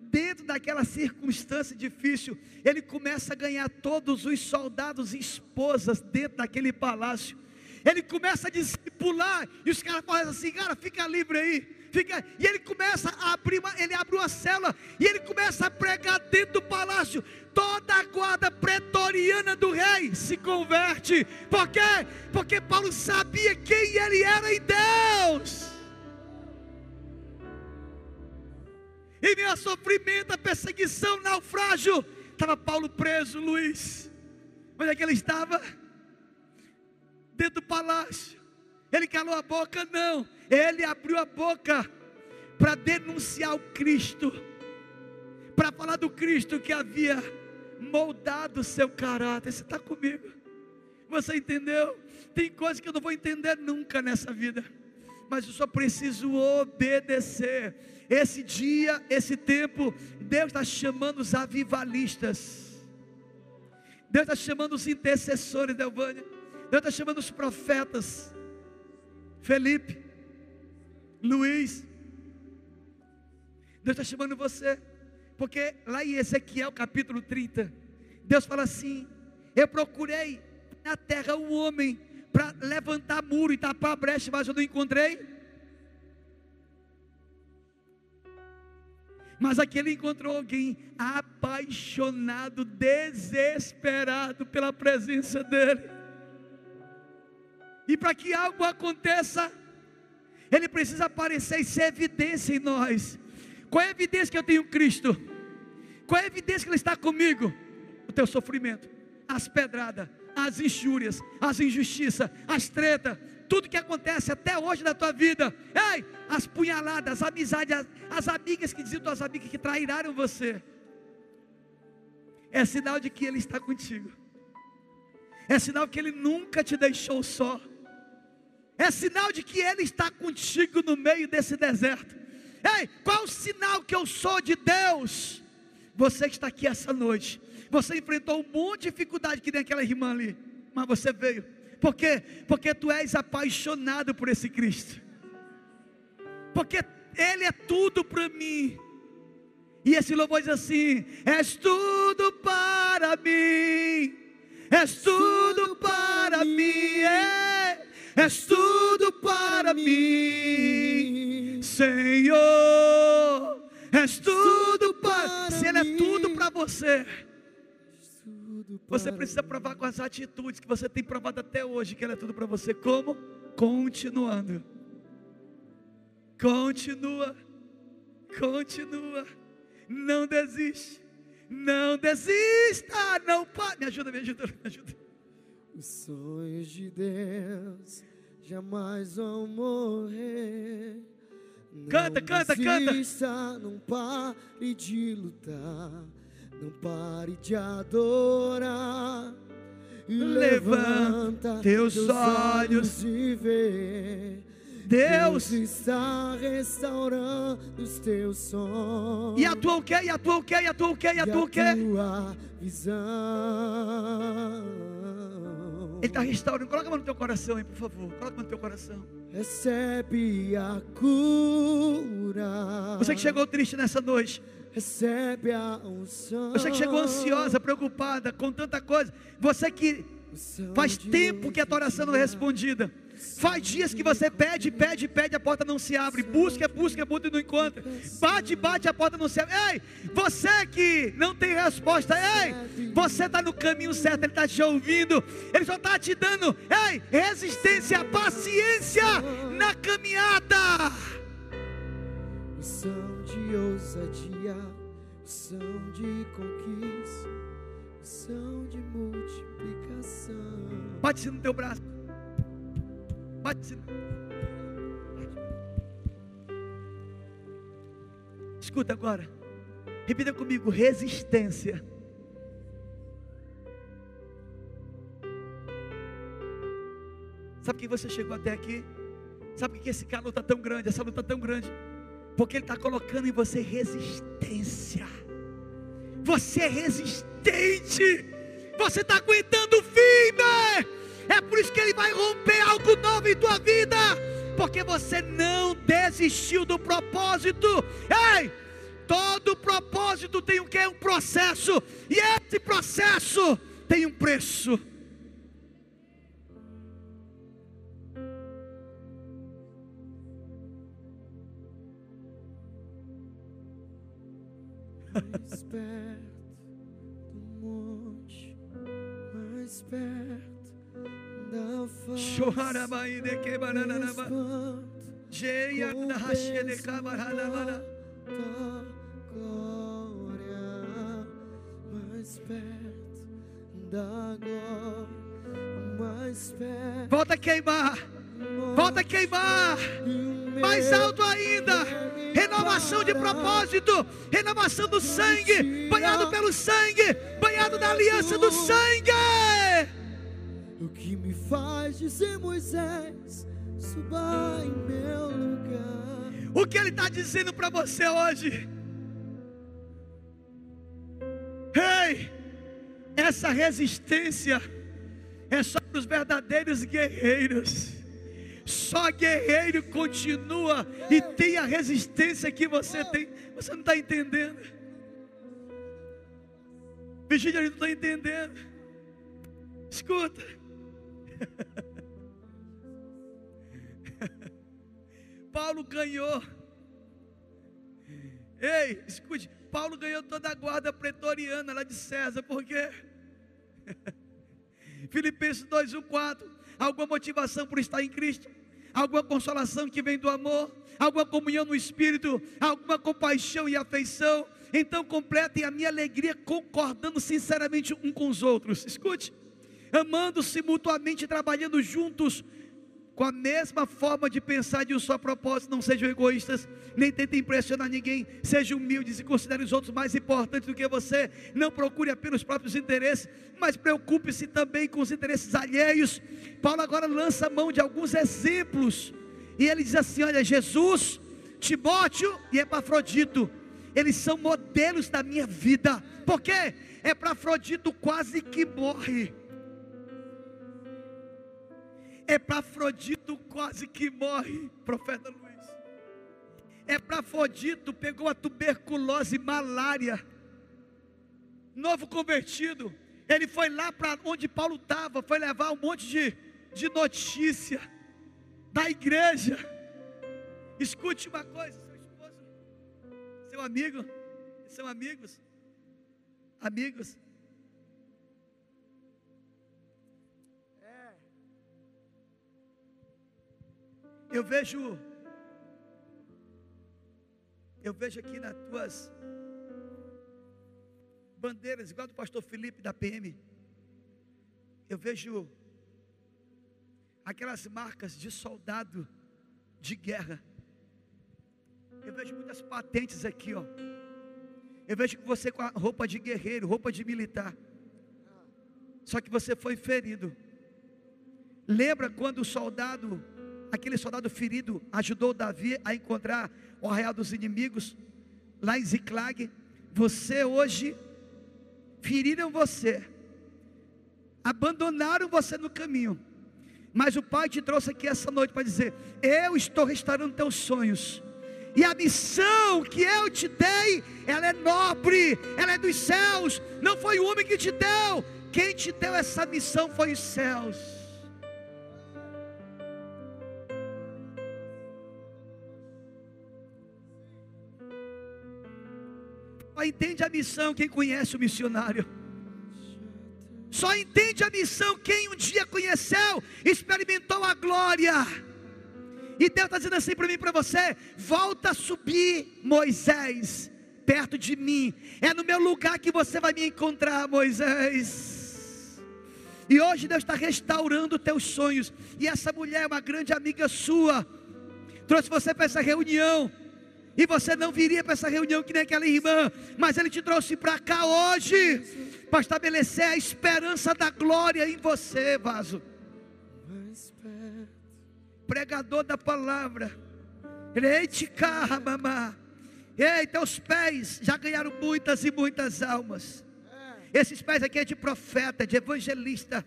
[0.00, 6.72] Dentro daquela circunstância difícil, ele começa a ganhar todos os soldados e esposas dentro daquele
[6.72, 7.38] palácio.
[7.84, 11.80] Ele começa a discipular, e os caras falam assim, cara, fica livre aí.
[11.92, 15.70] Fica, e ele começa a abrir uma, ele abre uma cela e ele começa a
[15.70, 17.22] pregar dentro do palácio.
[17.52, 21.26] Toda a guarda pretoriana do rei se converte.
[21.48, 22.06] Por quê?
[22.32, 25.70] Porque Paulo sabia quem ele era em Deus.
[29.20, 34.10] Em meio a sofrimento, a perseguição, naufrágio, estava Paulo preso, Luiz.
[34.78, 35.60] Onde é que ele estava?
[37.40, 38.38] Dentro do palácio.
[38.92, 39.88] Ele calou a boca?
[39.90, 40.28] Não.
[40.50, 41.90] Ele abriu a boca
[42.58, 44.30] para denunciar o Cristo,
[45.56, 47.16] para falar do Cristo que havia
[47.80, 49.50] moldado o seu caráter.
[49.52, 50.28] Você está comigo?
[51.08, 51.98] Você entendeu?
[52.34, 54.62] Tem coisas que eu não vou entender nunca nessa vida,
[55.30, 57.74] mas eu só preciso obedecer.
[58.10, 62.84] Esse dia, esse tempo, Deus está chamando os avivalistas,
[64.10, 66.22] Deus está chamando os intercessores da Elvânia,
[66.70, 68.32] Deus está chamando os profetas,
[69.42, 69.98] Felipe,
[71.20, 71.84] Luiz,
[73.82, 74.80] Deus está chamando você,
[75.36, 77.72] porque lá em Ezequiel capítulo 30,
[78.24, 79.08] Deus fala assim:
[79.56, 80.40] Eu procurei
[80.84, 82.00] na terra um homem
[82.32, 85.18] para levantar muro e tapar a brecha, mas eu não encontrei.
[89.40, 95.99] Mas aqui ele encontrou alguém apaixonado, desesperado pela presença dele.
[97.86, 99.52] E para que algo aconteça,
[100.50, 103.18] ele precisa aparecer e ser evidência em nós.
[103.70, 105.16] Qual é a evidência que eu tenho Cristo?
[106.06, 107.54] Qual é a evidência que Ele está comigo?
[108.08, 108.90] O teu sofrimento,
[109.28, 113.16] as pedradas, as injúrias, as injustiças, as tretas,
[113.48, 115.54] tudo que acontece até hoje na tua vida.
[115.72, 120.60] Ei, as punhaladas, as amizades, as, as amigas que diziam tuas amigas que trairaram você.
[122.50, 124.10] É sinal de que Ele está contigo.
[125.48, 127.60] É sinal que Ele nunca te deixou só.
[128.80, 132.16] É sinal de que Ele está contigo no meio desse deserto.
[132.78, 135.42] Ei, qual o sinal que eu sou de Deus?
[135.94, 137.38] Você que está aqui essa noite,
[137.70, 140.34] você enfrentou um monte de dificuldade que nem aquela irmã ali,
[140.72, 141.44] mas você veio.
[141.78, 142.22] Por quê?
[142.48, 144.98] Porque tu és apaixonado por esse Cristo.
[146.54, 146.78] Porque
[147.18, 148.78] Ele é tudo para mim.
[149.84, 154.14] E esse louvor diz assim: És tudo para mim,
[154.70, 157.59] és tudo para mim, é,
[158.16, 162.38] és tudo para mim, Senhor.
[163.92, 165.50] És tudo para.
[165.50, 167.06] Se Ele é tudo para você,
[168.88, 172.16] você precisa provar com as atitudes que você tem provado até hoje que Ele é
[172.16, 172.72] tudo para você.
[172.72, 173.14] Como?
[173.56, 174.62] Continuando.
[176.40, 177.36] Continua.
[178.38, 179.26] Continua.
[179.88, 181.00] Não desiste.
[181.48, 183.18] Não desista.
[183.26, 183.80] Não pare.
[183.80, 184.99] Me ajuda, me ajuda, me ajuda.
[185.80, 188.04] Os sonhos de Deus
[188.42, 191.00] jamais vão morrer.
[191.72, 192.92] Não Canta, canta, canta.
[192.92, 196.04] desista, Não pare de lutar,
[196.60, 199.34] não pare de adorar.
[200.06, 203.02] E Levanta teus olhos.
[203.02, 204.36] e vê.
[204.84, 205.50] Deus.
[205.50, 209.40] está restaurando os teus sonhos.
[209.40, 209.94] E a tua o quê?
[210.02, 210.56] E a tua o quê?
[210.56, 211.06] E a tua o quê?
[211.14, 211.74] E a tua o quê?
[211.74, 213.00] tua visão.
[216.00, 216.68] Ele está restaurando.
[216.68, 218.08] Coloca a mão no teu coração aí, por favor.
[218.12, 219.04] Coloca a mão no teu coração.
[219.30, 222.96] Recebe a cura.
[222.98, 224.42] Você que chegou triste nessa noite.
[224.72, 226.52] Recebe a unção.
[226.52, 229.12] Você que chegou ansiosa, preocupada, com tanta coisa.
[229.38, 230.04] Você que
[230.74, 232.90] faz tempo que a tua oração não é respondida.
[233.20, 236.22] Faz dias que você pede, pede, pede, a porta não se abre.
[236.22, 237.84] Busca, busca, busca e não encontra.
[238.18, 239.54] Bate, bate, a porta não se abre.
[239.72, 239.82] Ei,
[240.14, 245.22] você que não tem resposta, ei, você está no caminho certo, Ele está te ouvindo.
[245.52, 246.56] Ele só está te dando,
[246.88, 249.04] ei, resistência, paciência
[249.58, 250.90] na caminhada.
[252.58, 254.56] Unção de ousadia.
[255.22, 257.28] Unção de conquista.
[258.00, 260.34] Unção de multiplicação.
[261.02, 261.89] Bate-se no teu braço.
[268.60, 269.28] Escuta agora.
[270.06, 271.84] Repita comigo: resistência.
[277.62, 278.84] Sabe que você chegou até aqui?
[279.56, 281.70] Sabe que esse cara luta tão grande, essa luta tão grande?
[282.36, 285.06] Porque ele está colocando em você resistência.
[286.22, 288.24] Você é resistente.
[288.78, 289.59] Você está aguentando.
[291.30, 293.96] É por isso que ele vai romper algo novo em tua vida.
[294.56, 297.84] Porque você não desistiu do propósito.
[298.36, 298.50] Ei!
[299.06, 300.84] Todo propósito tem o que?
[300.86, 301.80] Um processo.
[302.08, 303.56] E esse processo
[303.88, 304.78] tem um preço.
[329.32, 331.26] Glória,
[331.92, 333.00] mais perto
[333.90, 337.10] da glória, mais perto.
[337.10, 337.98] Volta a queimar.
[338.74, 339.78] Volta a queimar.
[340.60, 341.84] Mais alto ainda.
[342.34, 344.06] Renovação de propósito.
[344.30, 345.88] Renovação do sangue.
[345.88, 347.14] Banhado pelo sangue.
[347.40, 349.10] Banhado na aliança do sangue.
[350.80, 353.46] O que me faz dizer Moisés,
[353.78, 356.32] suba em meu lugar.
[356.54, 358.66] O que ele está dizendo para você hoje?
[361.74, 362.30] Ei,
[363.14, 364.60] essa resistência
[365.50, 367.92] é só para os verdadeiros guerreiros.
[368.64, 373.28] Só guerreiro continua e tem a resistência que você tem.
[373.54, 374.60] Você não está entendendo.
[377.28, 378.58] Virgínia, a gente não está entendendo.
[379.90, 380.59] Escuta.
[385.52, 386.42] Paulo ganhou.
[388.60, 392.90] Ei, escute, Paulo ganhou toda a guarda pretoriana lá de César, por quê?
[395.10, 396.50] Filipenses 2, 1, 4.
[396.78, 398.48] Alguma motivação por estar em Cristo?
[398.92, 400.74] Alguma consolação que vem do amor?
[400.98, 402.42] Alguma comunhão no Espírito?
[402.60, 404.46] Alguma compaixão e afeição?
[404.72, 408.84] Então completem a minha alegria concordando sinceramente um com os outros.
[408.84, 409.32] Escute,
[409.92, 412.44] amando-se mutuamente, trabalhando juntos
[413.20, 417.40] com a mesma forma de pensar de um só propósito, não sejam egoístas, nem tentem
[417.40, 421.30] impressionar ninguém, sejam humildes e considerem os outros mais importantes do que você.
[421.54, 423.28] Não procure apenas os próprios interesses,
[423.60, 426.18] mas preocupe-se também com os interesses alheios.
[426.62, 429.12] Paulo agora lança a mão de alguns exemplos,
[429.58, 431.20] e ele diz assim: Olha, Jesus,
[431.58, 433.50] Timóteo e Epafrodito,
[433.94, 436.72] eles são modelos da minha vida, porque
[437.04, 439.39] Epafrodito quase que morre.
[442.32, 445.68] Epafrodito quase que morre, profeta Luiz.
[446.86, 450.24] Epafrodito pegou a tuberculose, malária.
[451.74, 452.94] Novo convertido,
[453.28, 456.36] ele foi lá para onde Paulo estava, foi levar um monte de,
[456.74, 457.80] de notícia.
[458.72, 459.58] da igreja.
[460.78, 462.34] Escute uma coisa, seu esposo,
[463.50, 464.04] seu amigo,
[464.66, 465.40] são amigos,
[466.60, 467.18] amigos.
[474.32, 474.96] Eu vejo,
[477.82, 479.12] eu vejo aqui nas tuas
[481.36, 483.36] bandeiras, igual do pastor Felipe da PM.
[484.88, 485.48] Eu vejo
[487.24, 489.08] aquelas marcas de soldado
[489.80, 490.40] de guerra.
[492.04, 493.64] Eu vejo muitas patentes aqui, ó.
[494.86, 497.56] Eu vejo que você com a roupa de guerreiro, roupa de militar.
[499.04, 500.36] Só que você foi ferido.
[501.66, 503.24] Lembra quando o soldado,
[503.72, 507.96] aquele soldado ferido, ajudou Davi a encontrar o arraial dos inimigos
[508.60, 509.50] lá em Ziclag?
[509.92, 510.96] Você hoje
[512.00, 513.02] feriram você,
[514.42, 516.18] abandonaram você no caminho.
[516.92, 518.92] Mas o Pai te trouxe aqui essa noite para dizer:
[519.22, 521.22] Eu estou restaurando teus sonhos.
[521.74, 526.60] E a missão que eu te dei, ela é nobre, ela é dos céus.
[526.82, 528.24] Não foi o homem que te deu.
[528.50, 530.99] Quem te deu essa missão foi os céus.
[539.90, 542.04] Entende a missão quem conhece o missionário.
[543.70, 548.14] Só entende a missão quem um dia conheceu, experimentou a glória.
[549.38, 553.70] E Deus está dizendo assim para mim e para você: volta a subir, Moisés,
[554.04, 554.92] perto de mim.
[555.20, 559.00] É no meu lugar que você vai me encontrar, Moisés.
[559.68, 561.92] E hoje Deus está restaurando teus sonhos.
[562.18, 564.26] E essa mulher, uma grande amiga sua,
[565.06, 566.50] trouxe você para essa reunião.
[567.16, 570.56] E você não viria para essa reunião que nem aquela irmã, mas Ele te trouxe
[570.56, 571.78] para cá hoje,
[572.30, 575.82] para estabelecer a esperança da glória em você, vaso
[578.50, 579.96] pregador da palavra.
[582.98, 586.44] Ei, teus pés já ganharam muitas e muitas almas.
[587.14, 589.64] Esses pés aqui é de profeta, de evangelista.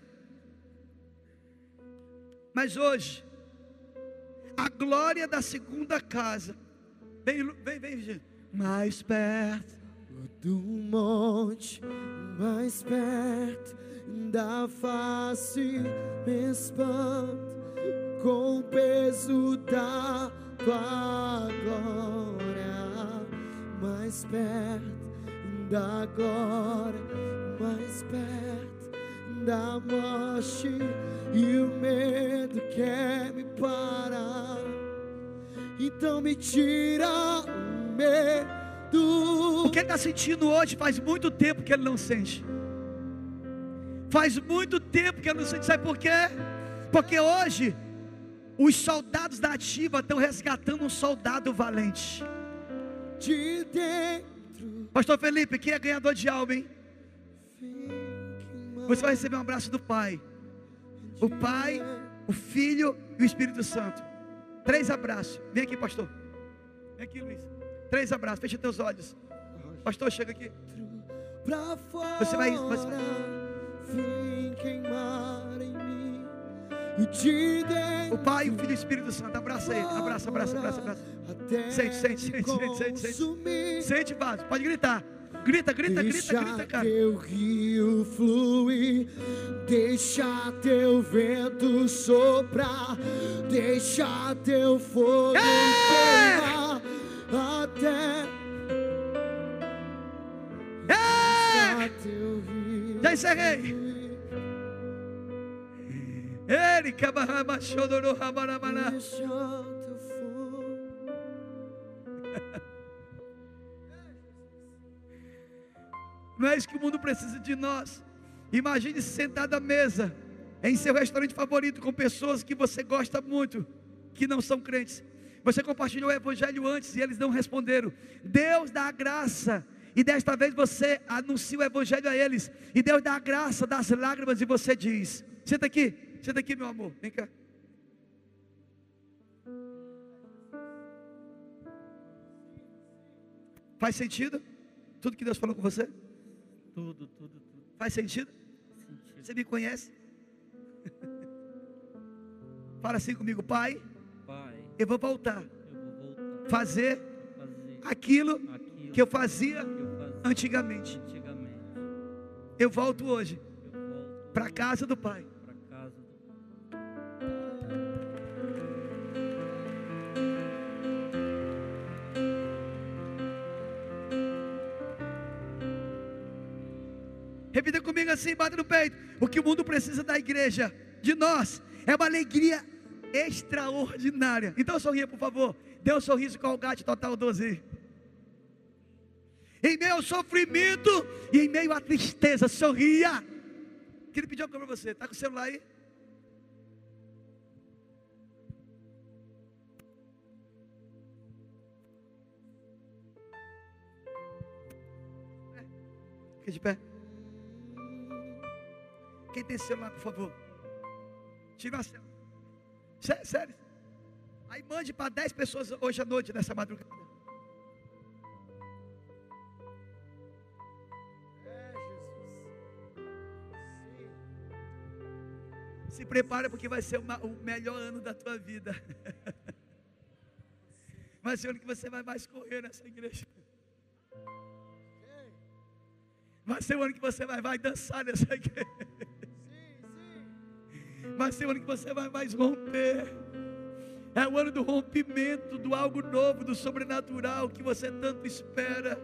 [2.54, 3.24] Mas hoje,
[4.58, 6.54] a glória da segunda casa,
[7.26, 8.22] vem, vem, vem,
[8.54, 9.76] mais perto
[10.42, 11.82] do monte,
[12.38, 13.76] mais perto
[14.32, 15.82] da face,
[16.26, 17.54] me espanta
[18.22, 23.26] com o peso da tua glória,
[23.82, 25.04] mais perto
[25.70, 27.00] da glória,
[27.60, 30.70] mais perto da morte
[31.34, 34.83] e o medo quer me parar.
[35.80, 39.66] Então me tira o medo.
[39.66, 42.46] O que está sentindo hoje faz muito tempo que ele não sente.
[44.10, 45.66] Faz muito tempo que ele não sente.
[45.66, 46.10] Sabe por quê?
[46.92, 47.76] Porque hoje
[48.58, 52.24] os soldados da ativa estão resgatando um soldado valente.
[53.20, 54.90] De dentro.
[54.94, 56.68] Pastor Felipe, quem é ganhador de alma, hein?
[58.88, 60.22] Você vai receber um abraço do Pai.
[61.20, 61.82] O Pai,
[62.28, 64.13] o Filho e o Espírito Santo.
[64.64, 65.42] Três abraços.
[65.52, 66.08] Vem aqui, pastor.
[66.98, 67.40] Vem aqui, Luiz.
[67.90, 68.40] Três abraços.
[68.40, 69.16] Fecha teus olhos.
[69.84, 70.52] Pastor, chega aqui.
[72.20, 72.52] Você vai.
[72.52, 72.98] Você vai...
[73.88, 76.26] Vem queimar em mim.
[78.12, 79.36] O Pai, o Filho e o Espírito Santo.
[79.38, 79.86] Abraça ele.
[79.86, 81.02] Abraça, abraça, abraça, abraça.
[81.70, 83.84] Sente, sente, sente, sente, sente, sente.
[83.84, 84.46] Sente, vaso.
[84.46, 85.04] Pode gritar.
[85.44, 86.84] Grita, grita, grita, grita, cara.
[86.86, 89.08] Teu rio fluir,
[89.68, 92.98] deixa teu vento soprar,
[93.50, 96.82] deixa teu fogo queimar
[97.62, 98.26] até.
[103.02, 103.84] Já encerrei.
[106.48, 108.94] Ele cabarama chodorou rabarabana.
[116.38, 118.04] Não é isso que o mundo precisa de nós.
[118.52, 120.16] Imagine se sentado à mesa
[120.62, 123.66] em seu restaurante favorito com pessoas que você gosta muito,
[124.14, 125.04] que não são crentes.
[125.44, 127.92] Você compartilhou o evangelho antes e eles não responderam.
[128.24, 129.66] Deus dá a graça
[129.96, 132.52] e desta vez você anuncia o evangelho a eles.
[132.74, 135.94] E Deus dá a graça das lágrimas e você diz: Senta aqui,
[136.24, 136.94] Senta aqui, meu amor.
[137.02, 137.28] Vem cá.
[143.78, 144.42] Faz sentido?
[145.02, 145.90] Tudo que Deus falou com você?
[146.74, 147.64] Tudo, tudo, tudo.
[147.78, 148.32] Faz sentido?
[148.32, 149.24] Sentido.
[149.24, 149.92] Você me conhece?
[152.82, 153.82] Fala assim comigo, Pai.
[154.26, 155.42] Pai, Eu vou voltar.
[155.42, 160.98] eu vou voltar Fazer fazer aquilo aquilo que eu fazia que eu fazia antigamente.
[161.00, 161.54] antigamente.
[162.60, 163.40] Eu volto hoje
[164.34, 165.26] para a casa do Pai.
[177.64, 178.98] Repita comigo assim, bate no peito.
[179.22, 182.62] O que o mundo precisa da igreja, de nós, é uma alegria
[183.14, 184.54] extraordinária.
[184.58, 185.56] Então sorria, por favor.
[185.82, 187.64] Dê um sorriso com o gato total 12.
[189.64, 190.90] Em meio ao sofrimento
[191.32, 193.24] e em meio à tristeza, sorria.
[194.12, 194.90] Queria pedir uma coisa para você.
[194.90, 195.62] Está com o celular aí?
[206.42, 206.93] Fica de pé.
[209.34, 210.32] Quem tem celular, por favor?
[211.58, 212.04] Tira a celular.
[213.00, 213.56] Sério, sério.
[214.50, 216.90] Aí mande para 10 pessoas hoje à noite, nessa madrugada.
[221.46, 221.74] É,
[223.98, 225.96] Jesus.
[225.96, 228.72] Se prepara porque vai ser uma- o melhor ano da tua vida.
[231.22, 233.26] Vai ser o ano que você vai mais correr nessa igreja.
[236.46, 238.68] Vai ser o ano que você vai, vai dançar nessa igreja.
[241.18, 243.14] Vai ser o ano que você vai mais romper.
[244.16, 249.00] É o ano do rompimento, do algo novo, do sobrenatural que você tanto espera.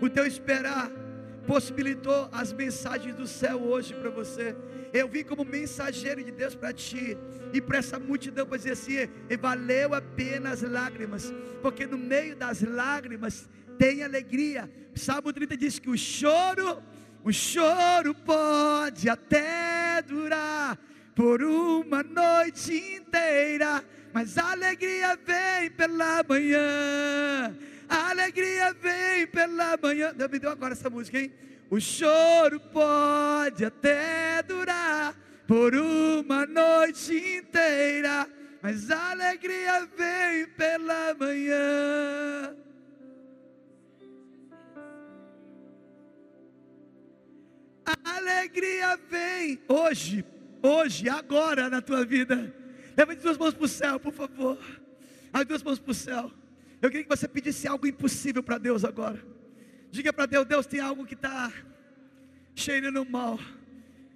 [0.00, 0.90] O teu esperar
[1.46, 4.56] possibilitou as mensagens do céu hoje para você.
[4.92, 7.16] Eu vim como mensageiro de Deus para ti
[7.52, 9.08] e para essa multidão para dizer assim:
[9.40, 13.48] valeu a pena as lágrimas, porque no meio das lágrimas
[13.78, 14.70] tem alegria.
[14.94, 16.82] Salmo 30 diz que o choro,
[17.24, 19.71] o choro pode até
[20.12, 20.78] durar
[21.14, 23.82] por uma noite inteira,
[24.12, 27.56] mas a alegria vem pela manhã.
[27.88, 30.12] A alegria vem pela manhã.
[30.14, 31.32] Deus me deu agora essa música, hein?
[31.70, 35.14] O choro pode até durar
[35.46, 38.28] por uma noite inteira,
[38.62, 42.54] mas a alegria vem pela manhã.
[48.22, 50.24] Alegria vem hoje,
[50.62, 52.54] hoje, agora na tua vida.
[52.96, 54.58] Levante duas mãos para o céu, por favor.
[55.32, 56.30] As duas mãos para o céu.
[56.80, 59.22] Eu queria que você pedisse algo impossível para Deus agora.
[59.90, 61.52] Diga para Deus: Deus tem algo que está
[62.54, 63.38] cheirando mal.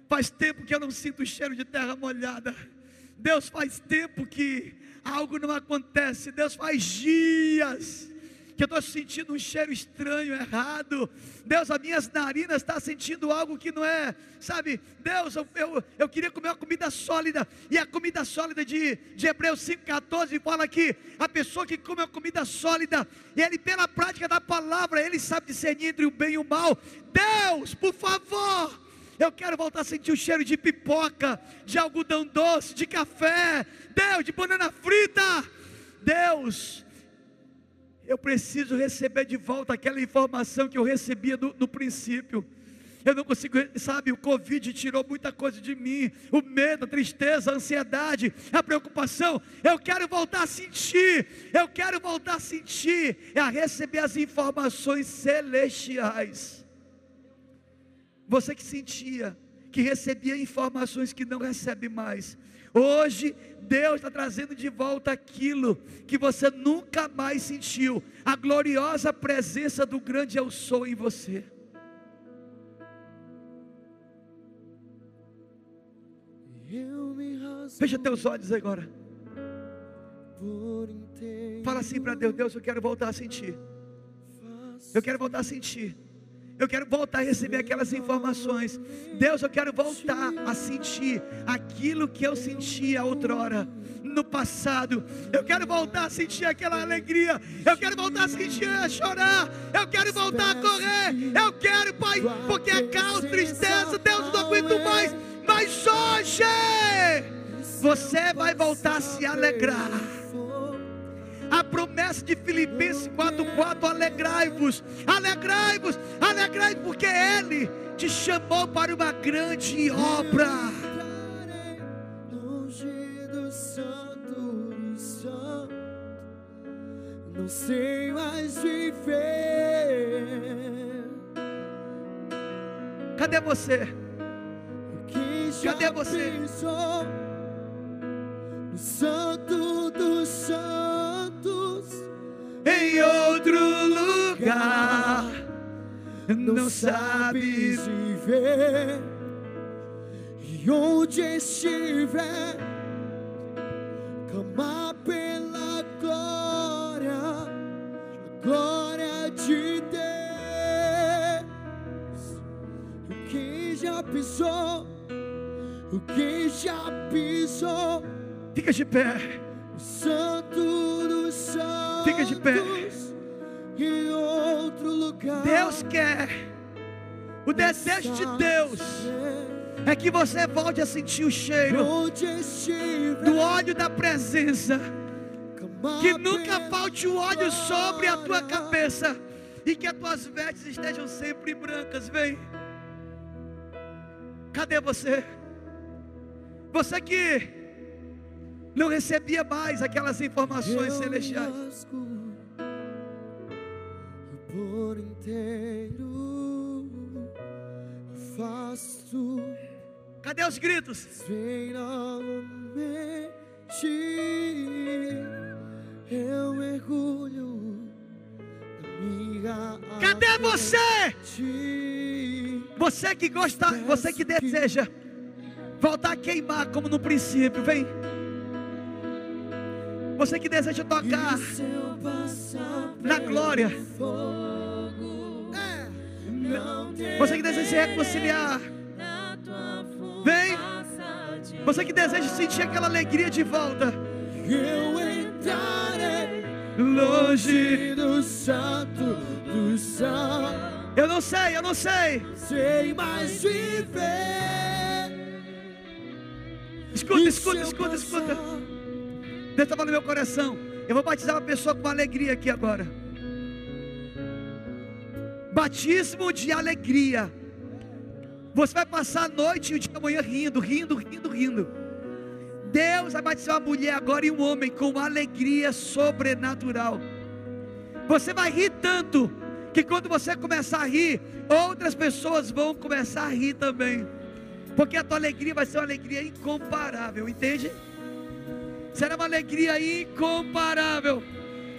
[0.07, 2.55] Faz tempo que eu não sinto o cheiro de terra molhada.
[3.17, 6.31] Deus faz tempo que algo não acontece.
[6.31, 8.09] Deus faz dias
[8.57, 11.07] que eu estou sentindo um cheiro estranho, errado.
[11.45, 14.81] Deus, as minhas narinas estão sentindo algo que não é, sabe?
[14.99, 19.27] Deus, eu, eu, eu queria comer uma comida sólida, e a comida sólida de, de
[19.27, 24.41] Hebreus 5,14 fala que a pessoa que come uma comida sólida, ele, pela prática da
[24.41, 26.75] palavra, ele sabe discernir entre o bem e o mal.
[27.13, 28.87] Deus, por favor.
[29.19, 33.65] Eu quero voltar a sentir o cheiro de pipoca, de algodão doce, de café,
[33.95, 35.43] Deus, de banana frita.
[36.03, 36.85] Deus,
[38.07, 42.45] eu preciso receber de volta aquela informação que eu recebia no, no princípio.
[43.03, 47.51] Eu não consigo, sabe, o Covid tirou muita coisa de mim, o medo, a tristeza,
[47.51, 49.41] a ansiedade, a preocupação.
[49.63, 55.07] Eu quero voltar a sentir, eu quero voltar a sentir, é a receber as informações
[55.07, 56.65] celestiais.
[58.27, 59.37] Você que sentia,
[59.71, 62.37] que recebia informações que não recebe mais.
[62.73, 65.75] Hoje, Deus está trazendo de volta aquilo
[66.05, 68.03] que você nunca mais sentiu.
[68.23, 71.43] A gloriosa presença do grande Eu Sou em você.
[77.77, 78.89] Fecha teus olhos agora.
[81.63, 83.57] Fala assim para Deus: Deus, eu quero voltar a sentir.
[84.93, 85.97] Eu quero voltar a sentir.
[86.59, 88.79] Eu quero voltar a receber aquelas informações.
[89.19, 93.67] Deus, eu quero voltar a sentir aquilo que eu sentia outrora,
[94.03, 95.03] no passado.
[95.31, 97.39] Eu quero voltar a sentir aquela alegria.
[97.63, 99.49] Eu quero voltar a sentir a chorar.
[99.71, 101.37] Eu quero voltar a correr.
[101.39, 103.99] Eu quero, Pai, porque é caos, tristeza.
[103.99, 105.15] Deus, não aguento mais.
[105.45, 106.43] Mas hoje
[107.79, 109.91] você vai voltar a se alegrar.
[111.49, 119.89] A promessa de Filipenses 4:4, alegrai-vos, alegrai-vos, alegrai-vos, porque Ele te chamou para uma grande
[119.91, 120.49] obra.
[122.31, 125.77] Longe do santo dos santos.
[127.33, 129.87] Não sei mais viver.
[133.17, 133.87] Cadê você?
[135.63, 136.31] Cadê você?
[138.77, 139.76] no santo
[146.35, 148.99] não sabes viver.
[150.41, 152.57] E onde estiver,
[154.29, 157.21] clamar pela glória,
[158.43, 159.97] glória de Deus.
[163.09, 164.85] O que já pisou,
[165.93, 168.03] o que já pisou.
[168.53, 169.39] Fica de pé.
[169.75, 172.03] O santo do santo.
[172.03, 172.86] Fica de pé.
[175.77, 176.29] Deus quer.
[177.45, 178.79] O desejo de Deus
[179.85, 181.77] é que você volte a sentir o cheiro
[183.23, 184.79] do óleo da presença.
[186.01, 189.15] Que nunca falte o óleo sobre a tua cabeça.
[189.65, 192.09] E que as tuas vestes estejam sempre brancas.
[192.09, 192.39] Vem.
[194.51, 195.23] Cadê você?
[196.71, 197.49] Você que
[198.75, 201.87] não recebia mais aquelas informações celestiais.
[204.87, 206.79] Por inteiro,
[208.37, 209.35] faço
[210.21, 211.05] Cadê os gritos?
[211.27, 212.47] vem novamente.
[216.09, 217.91] Eu mergulho
[219.43, 220.77] na minha Cadê você?
[222.77, 224.87] Você que gosta, você que deseja
[225.81, 227.85] voltar a queimar como no princípio, vem.
[230.17, 231.37] Você que deseja tocar
[233.01, 233.69] na glória.
[237.19, 238.59] Você que deseja se reconciliar.
[240.23, 240.57] Vem.
[241.65, 243.93] Você que deseja sentir aquela alegria de volta.
[244.49, 246.45] Eu entrarei
[246.77, 247.95] Longe.
[247.95, 249.15] do santo
[249.45, 252.25] do santo, Eu não sei, eu não sei.
[252.35, 253.87] sem mais viver.
[256.93, 258.35] Escuta, escuta, escuta, escuta.
[258.35, 260.57] Deus está falando no meu coração.
[260.87, 262.87] Eu vou batizar uma pessoa com alegria aqui agora.
[265.57, 267.33] Batismo de alegria.
[268.53, 271.67] Você vai passar a noite e o dia da manhã rindo, rindo, rindo, rindo.
[272.71, 276.99] Deus vai batizar uma mulher agora e um homem com alegria sobrenatural.
[278.07, 279.31] Você vai rir tanto
[279.73, 281.19] que quando você começar a rir,
[281.49, 284.07] outras pessoas vão começar a rir também.
[284.75, 287.71] Porque a tua alegria vai ser uma alegria incomparável, entende?
[288.93, 291.23] Será uma alegria incomparável.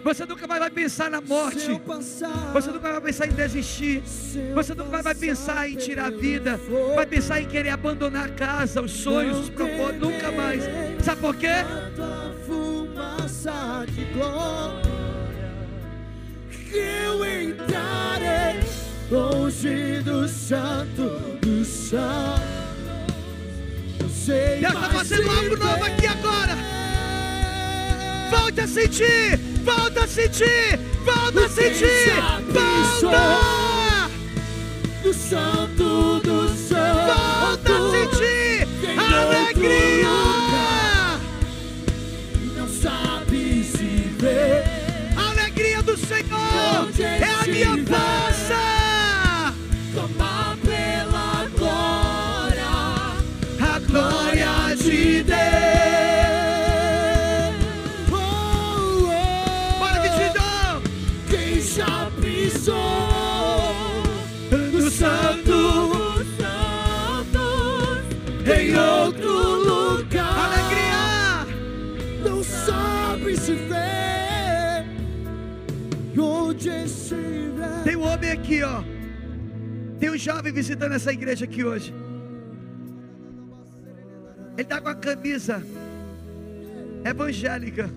[0.05, 1.81] Você nunca mais vai pensar na morte.
[2.53, 4.03] Você nunca vai pensar em desistir.
[4.55, 6.61] Você nunca mais vai pensar em tirar a vida.
[6.95, 10.01] Vai pensar em querer abandonar a casa, os sonhos, os propósitos.
[10.01, 10.65] Nunca mais.
[11.05, 11.49] Sabe por quê?
[16.71, 18.61] Eu entrarei
[19.11, 22.59] longe do santo do santo.
[24.27, 26.55] Deus está fazendo algo novo aqui agora.
[28.31, 29.48] Volta a sentir.
[29.69, 30.79] Volta a sentir.
[31.05, 32.15] Volta a sentir.
[32.53, 34.09] Volta.
[35.03, 37.07] do santo do santo.
[37.07, 38.67] Volta a sentir.
[38.99, 40.28] Alegria.
[80.29, 81.95] Jovem visitando essa igreja aqui hoje.
[84.53, 85.63] Ele está com a camisa
[87.03, 87.89] evangélica.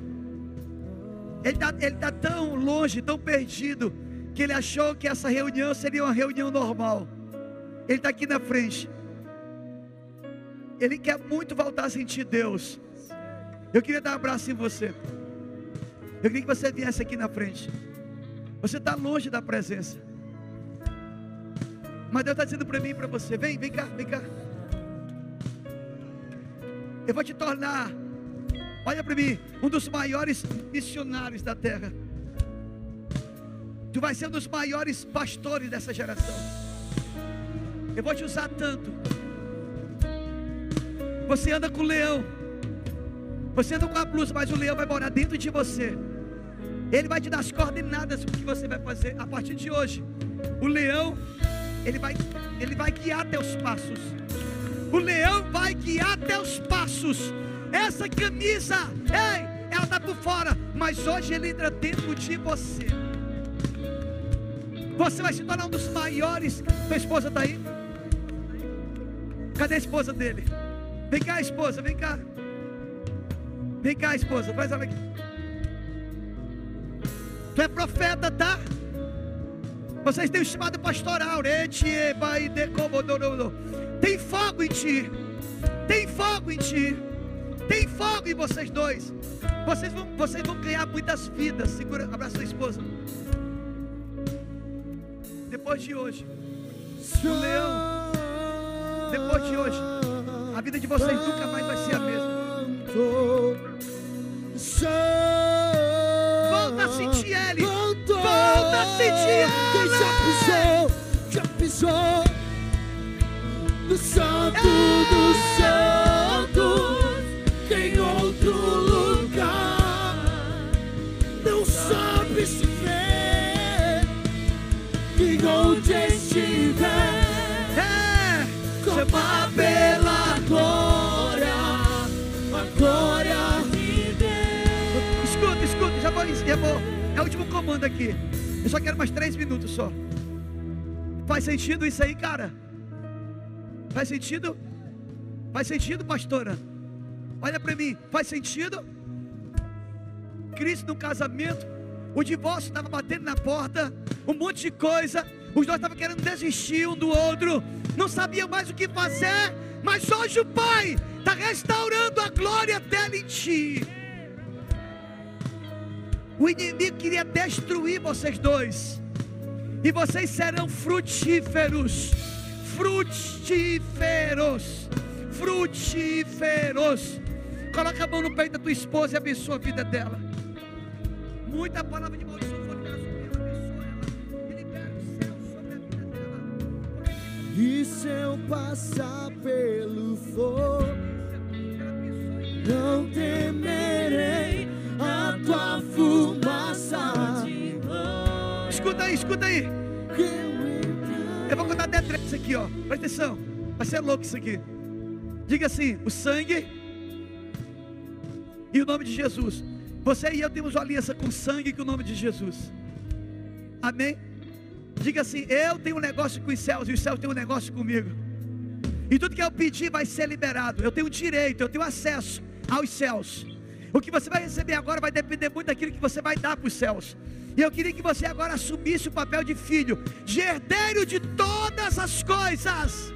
[1.44, 3.94] Ele está tá tão longe, tão perdido,
[4.34, 7.06] que ele achou que essa reunião seria uma reunião normal.
[7.90, 8.90] Ele está aqui na frente.
[10.80, 12.80] Ele quer muito voltar a sentir Deus.
[13.74, 14.94] Eu queria dar um abraço em você.
[16.24, 17.70] Eu queria que você viesse aqui na frente.
[18.62, 20.11] Você está longe da presença.
[22.12, 24.22] Mas Deus está dizendo para mim e para você: vem, vem cá, vem cá.
[27.08, 27.92] Eu vou te tornar,
[28.86, 31.92] olha para mim, um dos maiores missionários da terra.
[33.94, 36.36] Tu vai ser um dos maiores pastores dessa geração.
[37.96, 38.92] Eu vou te usar tanto.
[41.28, 42.24] Você anda com o leão.
[43.54, 45.98] Você anda com a blusa, mas o leão vai morar dentro de você.
[46.92, 50.04] Ele vai te dar as coordenadas do que você vai fazer a partir de hoje.
[50.62, 51.18] O leão,
[51.86, 52.16] ele vai,
[52.60, 54.00] ele vai guiar teus passos.
[54.92, 57.34] O leão vai guiar teus passos.
[57.72, 58.76] Essa camisa,
[59.08, 62.88] ei, ela está por fora, mas hoje ele entra dentro de você.
[64.98, 66.64] Você vai se tornar um dos maiores.
[66.88, 67.60] Tua esposa está aí?
[69.58, 70.44] Cadê a esposa dele?
[71.10, 72.20] Vem cá, esposa, vem cá.
[73.82, 74.96] Vem cá, esposa, traz ela aqui.
[77.56, 78.60] Tu é profeta, tá?
[80.04, 81.42] Vocês têm o chamado pastoral.
[81.42, 81.50] Do.
[84.00, 85.12] Tem fogo em ti.
[85.88, 86.98] Tem fogo em ti.
[87.68, 89.14] Tem fogo em vocês dois.
[89.66, 91.70] Vocês vão, vocês vão ganhar muitas vidas.
[91.70, 92.82] Segura, abraça sua esposa.
[95.50, 96.26] Depois de hoje,
[97.24, 98.12] o leão,
[99.12, 99.78] depois de hoje,
[100.56, 102.42] a vida de vocês nunca mais vai ser a mesma.
[106.50, 107.71] Volta a sentir ele.
[108.98, 109.48] Quem ele.
[110.00, 110.92] já pisou,
[111.30, 112.24] já pisou
[113.88, 114.62] no santo
[115.12, 117.24] dos santos,
[117.72, 120.16] em outro lugar.
[121.44, 124.02] Não sabe se vê
[125.18, 127.14] que onde estiver,
[127.78, 128.46] É.
[128.84, 131.54] coma pela glória,
[132.54, 135.30] a glória de Deus.
[135.30, 136.82] Escuta, escuta, já vou, já vou.
[137.16, 138.16] É o último comando aqui.
[138.64, 139.92] Eu só quero mais três minutos só.
[141.26, 142.52] Faz sentido isso aí, cara?
[143.92, 144.58] Faz sentido?
[145.52, 146.58] Faz sentido, pastora?
[147.42, 148.86] Olha para mim, faz sentido?
[150.56, 151.66] Cristo no casamento,
[152.14, 153.94] o divórcio estava batendo na porta,
[154.28, 155.26] um monte de coisa,
[155.56, 157.64] os dois estavam querendo desistir um do outro,
[157.98, 163.20] não sabiam mais o que fazer, mas hoje o Pai está restaurando a glória dele
[163.20, 164.01] em ti.
[166.42, 169.00] O inimigo queria destruir vocês dois,
[169.84, 172.12] e vocês serão frutíferos,
[172.76, 173.84] frutíferos,
[175.30, 177.22] frutíferos.
[177.72, 180.20] Coloca a mão no peito da tua esposa e abençoa a vida dela.
[181.48, 182.96] Muita palavra de maldição foi sobre ela,
[183.36, 184.02] abençoa ela
[184.50, 186.42] e libera o céu sobre a vida dela.
[187.56, 190.88] E se eu passar pelo fogo,
[192.68, 194.81] não temerei
[195.46, 197.14] tua fumaça.
[198.70, 199.68] Escuta aí, escuta aí.
[201.50, 202.68] Eu vou contar até três aqui, ó.
[202.88, 203.38] Presta atenção.
[203.78, 204.60] Vai ser louco isso aqui.
[205.48, 206.66] Diga assim: o sangue
[208.74, 209.64] e o nome de Jesus.
[210.04, 212.72] Você e eu temos uma aliança com o sangue e com o nome de Jesus.
[213.82, 214.18] Amém?
[215.02, 217.74] Diga assim: eu tenho um negócio com os céus e os céus têm um negócio
[217.74, 218.10] comigo.
[219.10, 220.82] E tudo que eu pedir vai ser liberado.
[220.82, 223.46] Eu tenho direito, eu tenho acesso aos céus.
[223.94, 226.68] O que você vai receber agora vai depender muito daquilo que você vai dar para
[226.68, 227.18] os céus.
[227.56, 232.00] E eu queria que você agora assumisse o papel de filho, de herdeiro de todas
[232.00, 233.14] as coisas,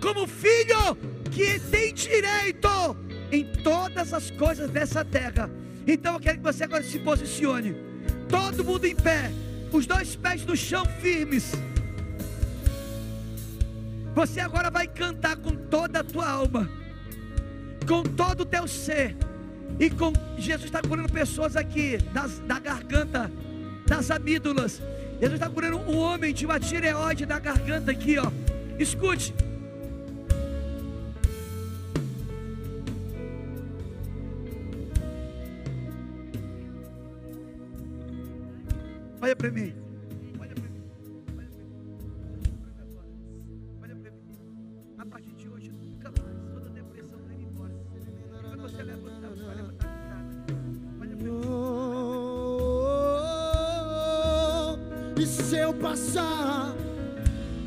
[0.00, 0.96] como filho
[1.30, 2.68] que tem direito
[3.32, 5.50] em todas as coisas dessa terra.
[5.86, 7.74] Então eu quero que você agora se posicione,
[8.28, 9.30] todo mundo em pé,
[9.72, 11.52] os dois pés no chão firmes.
[14.14, 16.70] Você agora vai cantar com toda a tua alma,
[17.88, 19.16] com todo o teu ser.
[19.78, 23.30] E com Jesus está curando pessoas aqui das, da garganta,
[23.86, 24.80] das amígdalas.
[25.20, 28.30] Jesus está curando um homem de uma tireoide da garganta aqui, ó.
[28.78, 29.34] Escute.
[39.20, 39.83] Olha para mim.
[55.80, 56.74] Passar?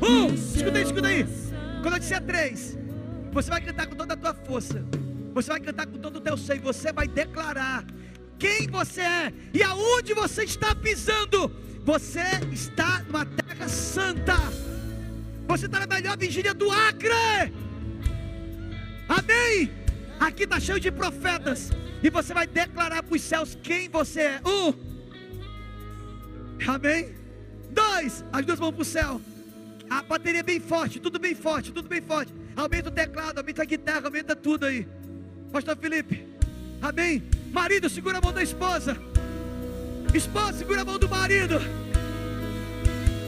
[0.00, 1.26] Um, escuta aí, escuta aí.
[1.82, 2.78] Quando eu disser três,
[3.32, 4.84] você vai cantar com toda a tua força.
[5.34, 6.56] Você vai cantar com todo o teu ser.
[6.56, 7.84] e Você vai declarar
[8.38, 11.50] quem você é e aonde você está pisando.
[11.84, 12.22] Você
[12.52, 14.36] está numa terra santa.
[15.46, 17.52] Você está na melhor vigília do Acre.
[19.08, 19.70] Amém.
[20.20, 21.70] Aqui está cheio de profetas.
[22.02, 24.40] E você vai declarar para os céus quem você é.
[24.44, 24.74] Um.
[26.66, 27.17] Amém.
[27.70, 28.24] Dois.
[28.32, 29.20] As duas mãos para o céu.
[29.90, 32.32] A bateria é bem forte, tudo bem forte, tudo bem forte.
[32.54, 34.86] Aumenta o teclado, aumenta a guitarra, aumenta tudo aí.
[35.50, 36.26] Pastor Felipe,
[36.82, 37.22] amém?
[37.50, 38.96] Marido, segura a mão da esposa.
[40.12, 41.54] Esposa, segura a mão do marido.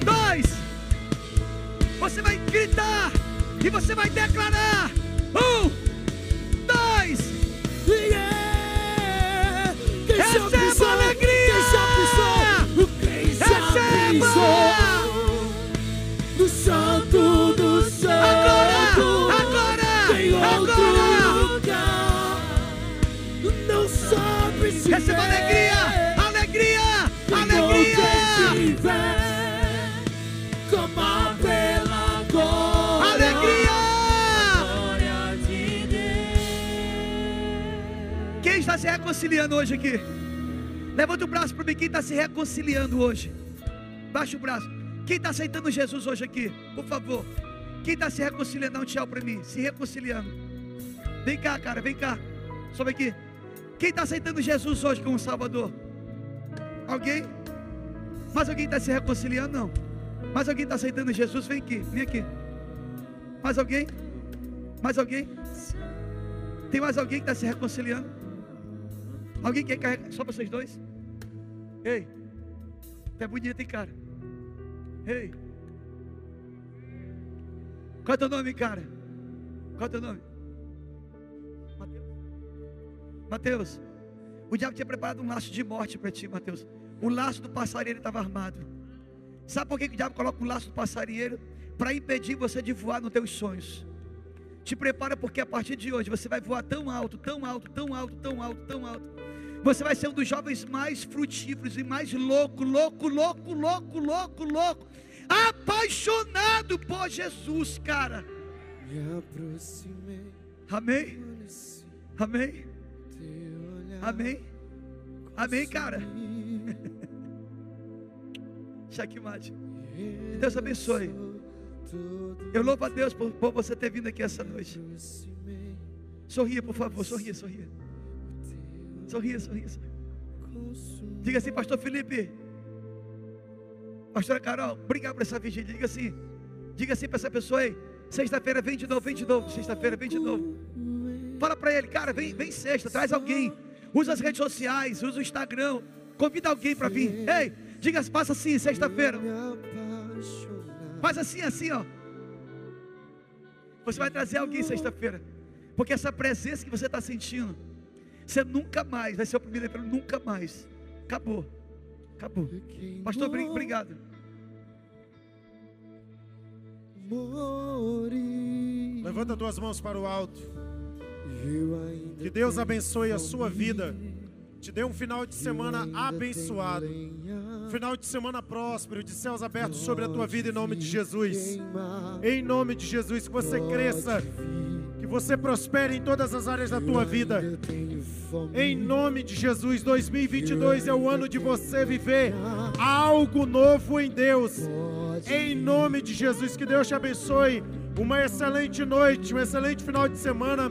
[0.04, 0.46] Dois.
[1.98, 3.10] Você vai gritar
[3.64, 4.90] e você vai declarar.
[5.34, 5.89] Um,
[24.70, 26.80] Receba alegria, alegria,
[27.32, 28.10] alegria.
[38.42, 40.00] Quem está se reconciliando hoje aqui?
[40.94, 41.74] Levanta o braço para mim.
[41.74, 43.32] Quem está se reconciliando hoje?
[44.12, 44.70] Baixa o braço.
[45.04, 46.52] Quem está aceitando Jesus hoje aqui?
[46.76, 47.24] Por favor.
[47.82, 48.74] Quem está se reconciliando?
[48.74, 49.42] Dá um tchau para mim.
[49.42, 50.30] Se reconciliando.
[51.24, 52.16] Vem cá, cara, vem cá.
[52.72, 53.12] Sobe aqui.
[53.80, 55.72] Quem está aceitando Jesus hoje como Salvador?
[56.86, 57.22] Alguém?
[58.34, 59.56] Mas alguém está se reconciliando?
[59.56, 59.70] Não.
[60.34, 61.46] Mas alguém está aceitando Jesus?
[61.46, 62.22] Vem aqui, vem aqui.
[63.42, 63.86] Mais alguém?
[64.82, 65.30] Mais alguém?
[66.70, 68.06] Tem mais alguém que está se reconciliando?
[69.42, 70.12] Alguém quer carregar?
[70.12, 70.78] Só vocês dois?
[71.82, 72.06] Ei,
[73.16, 73.88] tu é bonito, hein, cara?
[75.06, 75.32] Ei,
[78.04, 78.82] qual é teu nome, cara?
[79.78, 80.20] Qual é teu nome?
[83.30, 83.80] Mateus,
[84.50, 86.66] o diabo tinha preparado um laço de morte para ti, Mateus.
[87.00, 88.66] O laço do passarinheiro estava armado.
[89.46, 91.38] Sabe por que o diabo coloca o laço do passarinheiro?
[91.78, 93.86] Para impedir você de voar nos teus sonhos.
[94.64, 97.94] Te prepara porque a partir de hoje você vai voar tão alto, tão alto, tão
[97.94, 99.04] alto, tão alto, tão alto.
[99.62, 104.44] Você vai ser um dos jovens mais frutíferos e mais louco, louco, louco, louco, louco,
[104.44, 104.86] louco.
[105.28, 108.24] Apaixonado por Jesus, cara.
[108.88, 110.32] Me aproximei,
[110.68, 111.22] Amém?
[112.18, 112.69] Amém?
[114.00, 114.40] Amém?
[115.36, 116.00] Amém, cara?
[118.90, 119.52] Checkmate.
[120.38, 121.10] Deus abençoe.
[122.52, 124.80] Eu louvo a Deus por, por você ter vindo aqui essa noite.
[126.26, 127.68] Sorria, por favor, sorria, sorria.
[129.06, 129.90] Sorria, sorria, sorria.
[131.22, 132.30] Diga assim, Pastor Felipe.
[134.12, 135.72] Pastora Carol, obrigado por essa vigília.
[135.72, 136.14] Diga assim,
[136.74, 137.76] diga assim para essa pessoa aí.
[138.08, 139.50] Sexta-feira vem de novo, vem de novo.
[139.50, 140.56] Sexta-feira vem de novo.
[141.38, 143.52] Fala para ele, cara, vem, vem sexta, traz alguém.
[143.92, 145.82] Usa as redes sociais, usa o Instagram.
[146.16, 147.28] Convida alguém para vir.
[147.28, 149.18] Ei, diga, faça assim, sexta-feira.
[151.00, 151.84] Faz assim, assim, ó.
[153.84, 155.20] Você vai trazer alguém sexta-feira.
[155.76, 157.56] Porque essa presença que você está sentindo,
[158.26, 160.68] você nunca mais vai ser o primeiro pelo nunca mais.
[161.04, 161.44] Acabou.
[162.16, 162.48] Acabou.
[163.02, 163.96] Pastor, obri- obrigado.
[169.02, 170.40] Levanta tuas mãos para o alto.
[172.18, 173.94] Que Deus abençoe a sua vida.
[174.60, 176.86] Te dê um final de semana abençoado.
[177.70, 181.58] Final de semana próspero, de céus abertos sobre a tua vida em nome de Jesus.
[182.22, 184.22] Em nome de Jesus, que você cresça,
[185.00, 187.58] que você prospere em todas as áreas da tua vida.
[188.52, 192.34] Em nome de Jesus, 2022 é o ano de você viver
[192.78, 194.58] algo novo em Deus.
[195.26, 197.62] Em nome de Jesus, que Deus te abençoe.
[197.98, 200.70] Uma excelente noite, um excelente final de semana.